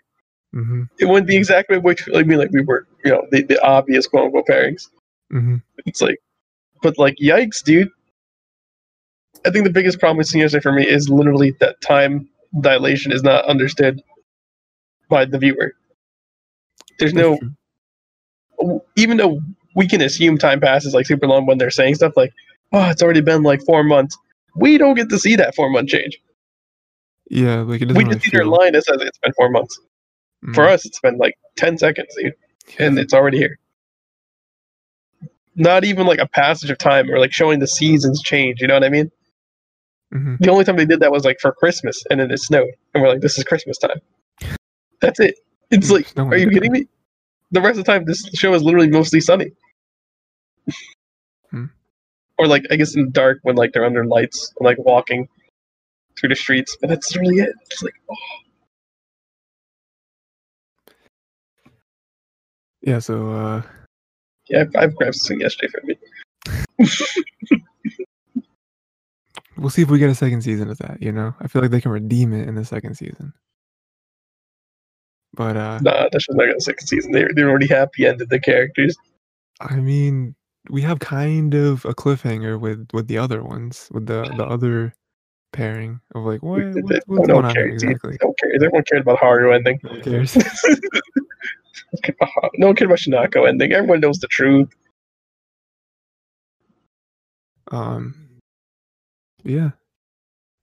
hmm 0.54 0.84
It 1.00 1.06
went 1.06 1.28
the 1.28 1.36
exact 1.38 1.70
way 1.70 1.78
which 1.78 2.08
I 2.16 2.24
mean 2.24 2.38
like 2.40 2.52
we 2.52 2.62
were, 2.62 2.88
you 3.04 3.12
know, 3.12 3.26
the, 3.32 3.44
the 3.44 3.62
obvious 3.64 4.08
quote 4.08 4.26
unquote 4.26 4.48
pairings. 4.48 4.90
hmm 5.32 5.58
It's 5.86 6.02
like 6.02 6.20
but 6.82 6.98
like 6.98 7.16
yikes, 7.18 7.64
dude. 7.64 7.90
I 9.46 9.52
think 9.52 9.66
the 9.66 9.72
biggest 9.72 10.00
problem 10.00 10.18
with 10.18 10.28
Senior 10.28 10.50
for 10.62 10.72
me 10.72 10.88
is 10.88 11.10
literally 11.10 11.52
that 11.60 11.80
time 11.82 12.30
dilation 12.62 13.12
is 13.12 13.24
not 13.24 13.46
understood 13.46 14.02
by 15.10 15.26
the 15.26 15.38
viewer. 15.38 15.76
There's 17.00 17.14
no 17.14 17.40
even 18.96 19.18
though 19.18 19.40
we 19.76 19.88
can 19.88 20.02
assume 20.02 20.38
time 20.38 20.60
passes 20.60 20.94
like 20.94 21.06
super 21.06 21.28
long 21.28 21.46
when 21.46 21.58
they're 21.58 21.72
saying 21.72 21.96
stuff 21.96 22.14
like, 22.16 22.34
"Oh, 22.72 22.90
it's 22.90 23.02
already 23.02 23.22
been 23.22 23.44
like 23.44 23.62
four 23.64 23.84
months." 23.84 24.18
We 24.56 24.78
don't 24.78 24.96
get 24.96 25.10
to 25.10 25.18
see 25.18 25.36
that 25.36 25.56
four 25.56 25.70
month 25.70 25.90
change. 25.90 26.20
Yeah, 27.30 27.62
like 27.62 27.82
it 27.82 27.86
doesn't 27.86 27.98
We 27.98 28.04
really 28.04 28.16
just 28.16 28.26
see 28.26 28.38
their 28.38 28.46
line 28.46 28.74
that 28.74 28.84
says 28.86 28.98
it's 29.02 29.18
been 29.18 29.34
four 29.34 29.50
months. 29.50 29.80
For 30.54 30.66
Mhm. 30.66 30.74
us, 30.74 30.86
it's 30.86 31.00
been 31.00 31.18
like 31.18 31.36
ten 31.56 31.78
seconds, 31.78 32.14
dude, 32.20 32.34
and 32.80 33.00
it's 33.00 33.14
already 33.14 33.38
here. 33.38 33.58
Not 35.56 35.84
even 35.86 36.06
like 36.06 36.20
a 36.20 36.28
passage 36.28 36.70
of 36.70 36.78
time 36.78 37.10
or 37.10 37.20
like 37.20 37.32
showing 37.32 37.60
the 37.60 37.68
seasons 37.68 38.22
change. 38.22 38.62
You 38.62 38.68
know 38.68 38.74
what 38.74 38.84
I 38.84 38.90
mean? 38.90 39.12
Mhm. 40.14 40.38
The 40.40 40.50
only 40.50 40.64
time 40.66 40.76
they 40.76 40.86
did 40.86 41.00
that 41.00 41.12
was 41.12 41.26
like 41.26 41.40
for 41.40 41.52
Christmas, 41.52 42.04
and 42.10 42.20
then 42.20 42.30
it 42.30 42.40
snowed, 42.40 42.70
and 42.94 43.02
we're 43.02 43.10
like, 43.10 43.22
"This 43.22 43.38
is 43.38 43.44
Christmas 43.44 43.78
time." 43.78 44.00
That's 45.02 45.20
it. 45.20 45.36
It's 45.72 45.90
like, 45.90 46.08
are 46.18 46.38
you 46.38 46.50
kidding 46.50 46.72
me? 46.72 46.88
The 47.54 47.62
rest 47.62 47.80
of 47.80 47.86
the 47.86 47.92
time, 47.92 48.06
this 48.06 48.28
show 48.34 48.54
is 48.54 48.64
literally 48.64 48.90
mostly 48.90 49.22
sunny. 49.22 49.52
Hmm. 51.52 51.66
Or 52.38 52.48
like, 52.48 52.66
I 52.72 52.76
guess 52.76 52.96
in 52.96 53.06
the 53.06 53.12
dark 53.12 53.40
when 53.44 53.56
like 53.56 53.74
they're 53.74 53.86
under 53.86 54.06
lights, 54.06 54.52
and, 54.58 54.66
like 54.66 54.80
walking 54.80 55.30
through 56.20 56.30
the 56.30 56.36
streets, 56.36 56.76
but 56.82 56.90
that's 56.90 57.16
really 57.16 57.38
it. 57.38 57.54
It's 57.70 57.84
like, 57.84 57.94
oh, 58.10 58.16
Yeah, 62.82 63.00
so 63.00 63.32
uh 63.32 63.62
yeah, 64.50 64.66
I've, 64.76 64.96
grabbed 64.96 65.16
something 65.16 65.40
yesterday 65.40 65.72
for 65.72 65.82
me. 65.86 65.96
we'll 69.58 69.70
see 69.70 69.84
if 69.84 69.90
we 69.90 70.00
get 70.00 70.10
a 70.10 70.16
second 70.16 70.42
season 70.42 70.70
of 70.70 70.78
that, 70.80 71.02
you 71.02 71.14
know? 71.14 71.34
I 71.40 71.48
feel 71.48 71.62
like 71.62 71.72
they 71.72 71.80
can 71.80 71.92
redeem 71.92 72.34
it 72.34 72.46
in 72.46 72.56
the 72.56 72.66
second 72.66 72.96
season. 72.96 73.34
But 75.34 75.58
uh 75.58 75.80
Nah, 75.82 76.10
that's 76.12 76.26
just 76.26 76.38
not 76.38 76.46
gonna 76.46 76.60
second 76.60 76.88
season. 76.88 77.12
They 77.12 77.26
they 77.36 77.44
already 77.44 77.68
happy 77.68 78.06
ended 78.06 78.30
the 78.30 78.40
characters. 78.40 78.96
I 79.60 79.76
mean, 79.78 80.36
we 80.70 80.82
have 80.82 81.00
kind 81.00 81.54
of 81.54 81.86
a 81.86 81.94
cliffhanger 81.94 82.60
with 82.60 82.88
with 82.94 83.08
the 83.08 83.18
other 83.18 83.44
ones, 83.44 83.90
with 83.92 84.06
the 84.06 84.24
the 84.38 84.46
other 84.46 84.94
pairing 85.52 86.02
of 86.16 86.24
like 86.24 86.42
what, 86.42 86.64
what 86.76 87.04
what's 87.06 87.28
no 87.28 87.36
going 87.36 87.36
one 87.36 87.46
on 87.46 87.54
cares. 87.54 87.84
exactly. 87.84 88.18
No 88.22 88.28
one 88.28 88.36
cares. 88.42 88.64
Everyone 88.64 88.84
cared 88.84 89.02
about 89.02 89.20
Haru 89.20 89.54
ending. 89.54 89.80
No 89.84 89.92
one 89.92 90.02
cares. 90.02 90.36
no 92.58 92.68
one 92.68 92.76
cared 92.76 92.90
about 92.90 93.00
Shinako 93.00 93.48
ending. 93.48 93.72
Everyone 93.72 94.00
knows 94.00 94.20
the 94.20 94.28
truth. 94.28 94.70
um 97.72 98.16
yeah. 99.44 99.72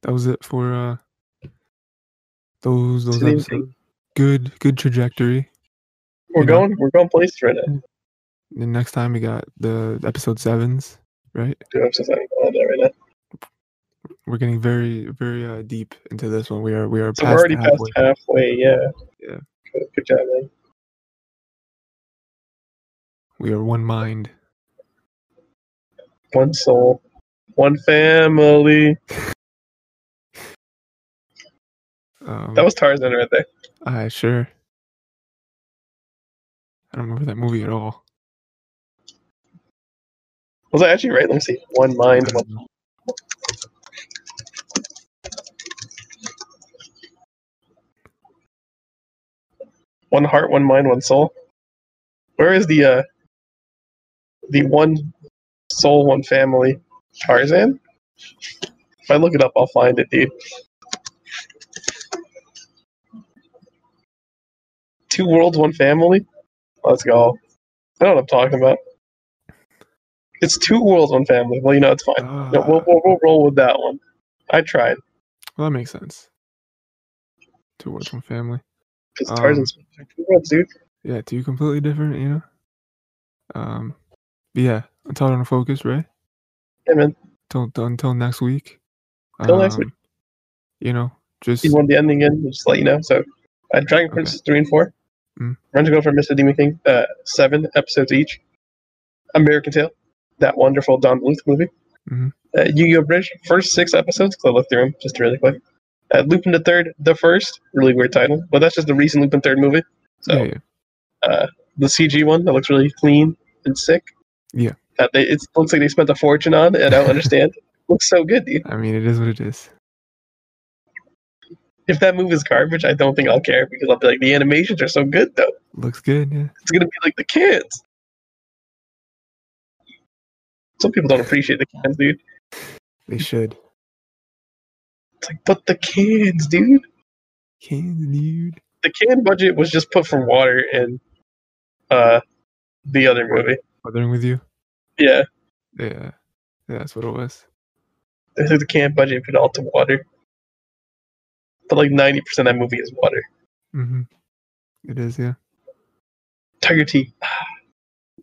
That 0.03 0.13
was 0.13 0.27
it 0.27 0.43
for 0.45 0.73
uh 0.73 0.97
those 2.63 3.05
those 3.05 3.23
episodes. 3.23 3.75
Good 4.17 4.59
good 4.59 4.77
trajectory. 4.77 5.49
We're 6.35 6.43
You 6.43 6.47
know? 6.47 6.53
going. 6.53 6.77
We're 6.79 6.91
going 6.91 7.09
places 7.09 7.41
right 7.43 7.57
now. 7.57 7.81
And 8.57 8.73
next 8.73 8.93
time 8.93 9.13
we 9.13 9.21
got 9.21 9.45
the 9.59 10.01
episode 10.05 10.39
sevens, 10.41 10.99
right? 11.35 11.57
Two. 11.73 11.79
I 11.85 11.91
don't 11.91 12.55
right 12.55 12.79
now. 12.79 12.91
We're 14.27 14.39
getting 14.39 14.61
very, 14.61 15.07
very 15.07 15.47
uh, 15.47 15.63
deep 15.63 15.95
into 16.11 16.29
this 16.29 16.51
one. 16.51 16.63
We 16.63 16.73
are, 16.75 16.89
we 16.89 17.01
are 17.01 17.13
So 17.15 17.25
past 17.25 17.35
we're 17.35 17.39
already 17.39 17.55
the 17.57 17.63
past 17.63 17.83
halfway. 17.97 18.07
halfway. 18.07 18.55
Yeah. 18.57 18.91
Yeah. 19.21 19.39
Good, 19.73 19.83
good 19.95 20.07
job, 20.07 20.19
man. 20.33 20.51
We 23.39 23.53
are 23.53 23.63
one 23.63 23.85
mind. 23.85 24.31
One 26.33 26.53
soul, 26.53 27.03
one 27.55 27.77
family. 27.79 28.97
Um, 32.27 32.55
That 32.55 32.67
was 32.67 32.75
Tarzan 32.75 33.13
right 33.15 33.29
there. 33.31 33.47
I 33.87 34.09
sure. 34.09 34.49
I 36.93 36.97
don't 36.99 37.07
remember 37.09 37.27
that 37.27 37.37
movie 37.37 37.63
at 37.65 37.71
all. 37.71 38.05
Was 40.73 40.83
I 40.83 40.91
actually 40.91 41.11
right? 41.11 41.29
Let 41.29 41.35
me 41.35 41.41
see. 41.41 41.59
One 41.73 41.97
mind. 41.97 42.33
One, 42.33 42.67
one 50.11 50.25
heart, 50.25 50.51
one 50.51 50.65
mind, 50.65 50.89
one 50.89 51.01
soul. 51.03 51.33
Where 52.37 52.55
is 52.55 52.67
the 52.67 52.85
uh 52.85 53.03
the 54.51 54.67
one 54.67 55.15
soul, 55.73 56.07
one 56.07 56.23
family? 56.23 56.81
Tarzan. 57.23 57.81
If 59.03 59.11
I 59.11 59.17
look 59.17 59.35
it 59.35 59.43
up, 59.45 59.53
I'll 59.57 59.67
find 59.69 59.99
it, 59.99 60.11
dude. 60.11 60.31
Two 65.11 65.27
worlds, 65.27 65.59
one 65.59 65.73
family. 65.73 66.25
Let's 66.85 67.03
go. 67.03 67.37
I 68.01 68.05
know 68.05 68.15
what 68.15 68.21
I'm 68.21 68.27
talking 68.27 68.59
about. 68.59 68.79
It's 70.41 70.57
two 70.57 70.83
worlds, 70.83 71.13
one 71.13 71.27
family. 71.27 71.61
Well, 71.61 71.75
you 71.75 71.81
know, 71.81 71.93
it's 71.93 72.03
fine. 72.03 72.15
No, 72.53 72.65
we'll, 72.67 72.79
Ah, 72.79 72.85
we'll, 72.87 73.01
we'll 73.05 73.19
roll 73.23 73.45
with 73.45 73.57
that 73.57 73.79
one. 73.79 74.01
I 74.51 74.63
tried 74.63 74.97
well, 75.57 75.69
that 75.69 75.77
makes 75.77 75.91
sense. 75.91 76.31
Two 77.79 77.91
worlds, 77.91 78.13
one 78.13 78.23
family. 78.23 78.61
because 79.15 79.31
Um, 79.31 79.37
Tarzan's 79.37 79.73
two 79.73 80.25
worlds, 80.29 80.49
dude. 80.49 80.67
Yeah, 81.03 81.21
two 81.21 81.43
completely 81.45 81.81
different, 81.81 82.17
you 82.19 82.29
know? 82.29 82.43
Um, 83.55 83.95
but 84.55 84.63
yeah, 84.63 84.83
until 85.07 85.27
on 85.27 85.45
focus, 85.45 85.85
right? 85.85 86.07
Yeah, 86.87 86.95
man. 86.95 87.17
Until, 87.55 87.85
until 87.85 88.15
next 88.15 88.41
week. 88.41 88.79
Till 89.45 89.59
next 89.59 89.77
week. 89.77 89.89
Um, 89.89 89.95
You 90.81 90.93
know, 90.95 91.13
just 91.43 91.65
You 91.65 91.75
want 91.75 91.89
the 91.89 91.97
ending 91.97 92.23
in? 92.23 92.43
Just 92.47 92.63
to 92.63 92.71
let 92.71 92.79
you 92.79 92.85
know. 92.85 93.01
So, 93.03 93.23
uh, 93.75 93.81
Dragon 93.81 94.07
Okay. 94.07 94.15
Princess 94.15 94.41
three 94.41 94.59
and 94.59 94.69
four. 94.69 94.95
Mm. 95.39 95.57
Run 95.73 95.85
to 95.85 95.91
go 95.91 96.01
for 96.03 96.13
Mr. 96.13 96.35
Demon 96.37 96.55
King. 96.55 96.81
Uh, 96.87 97.05
seven 97.25 97.67
episodes 97.75 98.13
each. 98.13 98.41
American 99.35 99.73
Tail, 99.73 99.91
that 100.39 100.57
wonderful 100.57 100.99
Don 100.99 101.21
Bluth 101.21 101.39
movie. 101.47 101.69
Mhm. 102.11 102.33
Uh, 102.57 102.65
Yu-Gi-Oh! 102.75 103.03
Bridge, 103.03 103.31
first 103.47 103.73
six 103.73 103.95
episodes. 103.95 104.35
Cause 104.37 104.51
I 104.51 104.53
looked 104.53 104.71
through 104.71 104.87
them 104.87 104.95
just 105.01 105.21
really 105.21 105.39
quick. 105.39 105.61
Uh, 106.13 106.23
Lupin 106.27 106.51
the 106.51 106.59
Third, 106.59 106.93
the 106.99 107.15
first, 107.15 107.61
really 107.75 107.95
weird 107.95 108.13
title, 108.13 108.43
but 108.51 108.59
that's 108.59 108.75
just 108.75 108.89
the 108.89 108.95
recent 108.95 109.23
Lupin 109.23 109.41
Third 109.41 109.59
movie. 109.61 109.83
So 110.23 110.33
yeah, 110.43 110.45
yeah. 111.23 111.29
uh, 111.31 111.47
the 111.79 111.87
CG 111.87 112.25
one 112.25 112.45
that 112.45 112.53
looks 112.53 112.69
really 112.69 112.91
clean 112.99 113.37
and 113.65 113.79
sick. 113.79 114.03
Yeah. 114.53 114.73
That 114.99 115.11
they, 115.13 115.23
it 115.23 115.41
looks 115.55 115.73
like 115.73 115.81
they 115.81 115.89
spent 115.89 116.11
a 116.11 116.17
fortune 116.17 116.53
on, 116.55 116.75
and 116.75 116.85
I 116.87 116.91
don't 116.91 117.09
understand. 117.15 117.53
looks 117.89 118.09
so 118.09 118.25
good, 118.25 118.45
dude. 118.47 118.63
I 118.67 118.77
mean, 118.77 118.97
it 118.97 119.07
is 119.07 119.21
what 119.21 119.29
it 119.29 119.41
is. 119.41 119.71
If 121.91 121.99
that 122.01 122.15
movie 122.15 122.35
is 122.35 122.45
garbage, 122.45 122.85
I 122.85 122.95
don't 122.95 123.17
think 123.17 123.29
I'll 123.29 123.41
care 123.41 123.67
because 123.67 123.89
I'll 123.91 123.99
be 123.99 124.07
like, 124.07 124.21
the 124.21 124.33
animations 124.33 124.81
are 124.81 124.87
so 124.89 125.03
good 125.05 125.35
though. 125.35 125.51
Looks 125.75 126.01
good, 126.01 126.33
yeah. 126.33 126.47
It's 126.63 126.71
gonna 126.71 126.87
be 126.87 126.99
like 127.03 127.17
the 127.17 127.25
kids. 127.25 127.83
Some 130.81 130.93
people 130.93 131.09
don't 131.09 131.21
appreciate 131.21 131.59
the 131.59 131.67
kids, 131.67 131.97
dude. 131.97 132.21
They 133.09 133.19
should. 133.19 133.57
It's 135.19 135.29
like, 135.29 135.45
but 135.45 135.67
the 135.67 135.75
kids, 135.75 136.47
dude. 136.47 136.83
Can 137.61 138.13
dude. 138.13 138.61
The 138.83 138.91
can 138.91 139.25
budget 139.25 139.57
was 139.57 139.69
just 139.71 139.91
put 139.91 140.07
for 140.07 140.25
water 140.25 140.65
and 140.73 141.01
uh 141.91 142.21
the 142.85 143.09
other 143.09 143.27
movie. 143.29 143.57
Weathering 143.85 144.11
with 144.11 144.23
You? 144.25 144.41
Yeah, 144.97 145.25
Yeah. 145.79 146.13
Yeah, 146.69 146.79
that's 146.79 146.95
what 146.95 147.05
it 147.05 147.11
was. 147.11 147.47
they 148.37 148.47
took 148.47 148.61
the 148.61 148.67
can 148.67 148.95
budget 148.95 149.17
and 149.17 149.25
put 149.25 149.35
it 149.35 149.39
all 149.39 149.49
to 149.51 149.63
water. 149.75 150.07
But 151.71 151.77
like 151.79 151.91
ninety 151.93 152.21
percent 152.21 152.47
of 152.49 152.55
that 152.55 152.59
movie 152.61 152.77
is 152.79 152.93
water. 152.93 153.23
Mm-hmm. 153.75 154.03
It 154.91 154.99
is, 154.99 155.19
yeah. 155.19 155.35
Tiger 156.61 156.85
tea, 156.85 157.15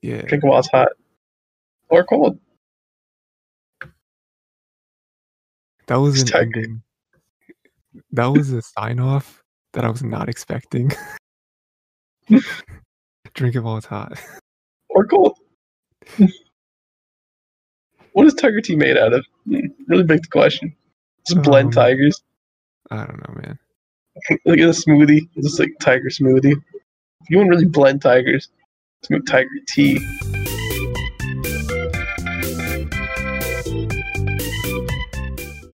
Yeah. 0.03 0.21
drink 0.23 0.43
it 0.43 0.47
while 0.47 0.59
it's 0.59 0.69
hot 0.69 0.89
or 1.89 2.03
cold. 2.03 2.39
That 5.87 5.95
was 5.95 6.21
It's 6.21 6.29
an 6.29 6.33
tiger. 6.39 6.51
ending. 6.57 6.81
That 8.11 8.27
was 8.27 8.51
a 8.51 8.61
sign 8.61 8.99
off 8.99 9.41
that 9.73 9.85
I 9.85 9.89
was 9.89 10.03
not 10.03 10.27
expecting. 10.29 10.91
Drink 13.33 13.55
it 13.55 13.61
while 13.61 13.77
it's 13.77 13.85
hot. 13.85 14.19
or 14.89 15.05
cold. 15.07 15.37
what 18.11 18.27
is 18.27 18.33
tiger 18.33 18.59
tea 18.61 18.75
made 18.75 18.97
out 18.97 19.13
of? 19.13 19.25
Hmm, 19.45 19.67
Really 19.87 20.03
big 20.03 20.29
question. 20.29 20.75
Just 21.25 21.41
blend 21.41 21.67
Um, 21.67 21.71
tigers. 21.71 22.21
I 22.91 23.05
don't 23.05 23.17
know, 23.27 23.41
man. 23.41 23.59
Look 24.45 24.59
at 24.59 24.65
the 24.65 24.83
smoothie. 24.87 25.29
It's 25.35 25.47
just 25.47 25.59
like 25.59 25.73
tiger 25.79 26.09
smoothie. 26.09 26.61
You 27.29 27.43
to 27.43 27.49
really 27.49 27.65
blend 27.65 28.01
tigers, 28.01 28.49
make 29.09 29.25
tiger 29.25 29.49
tea. 29.67 29.99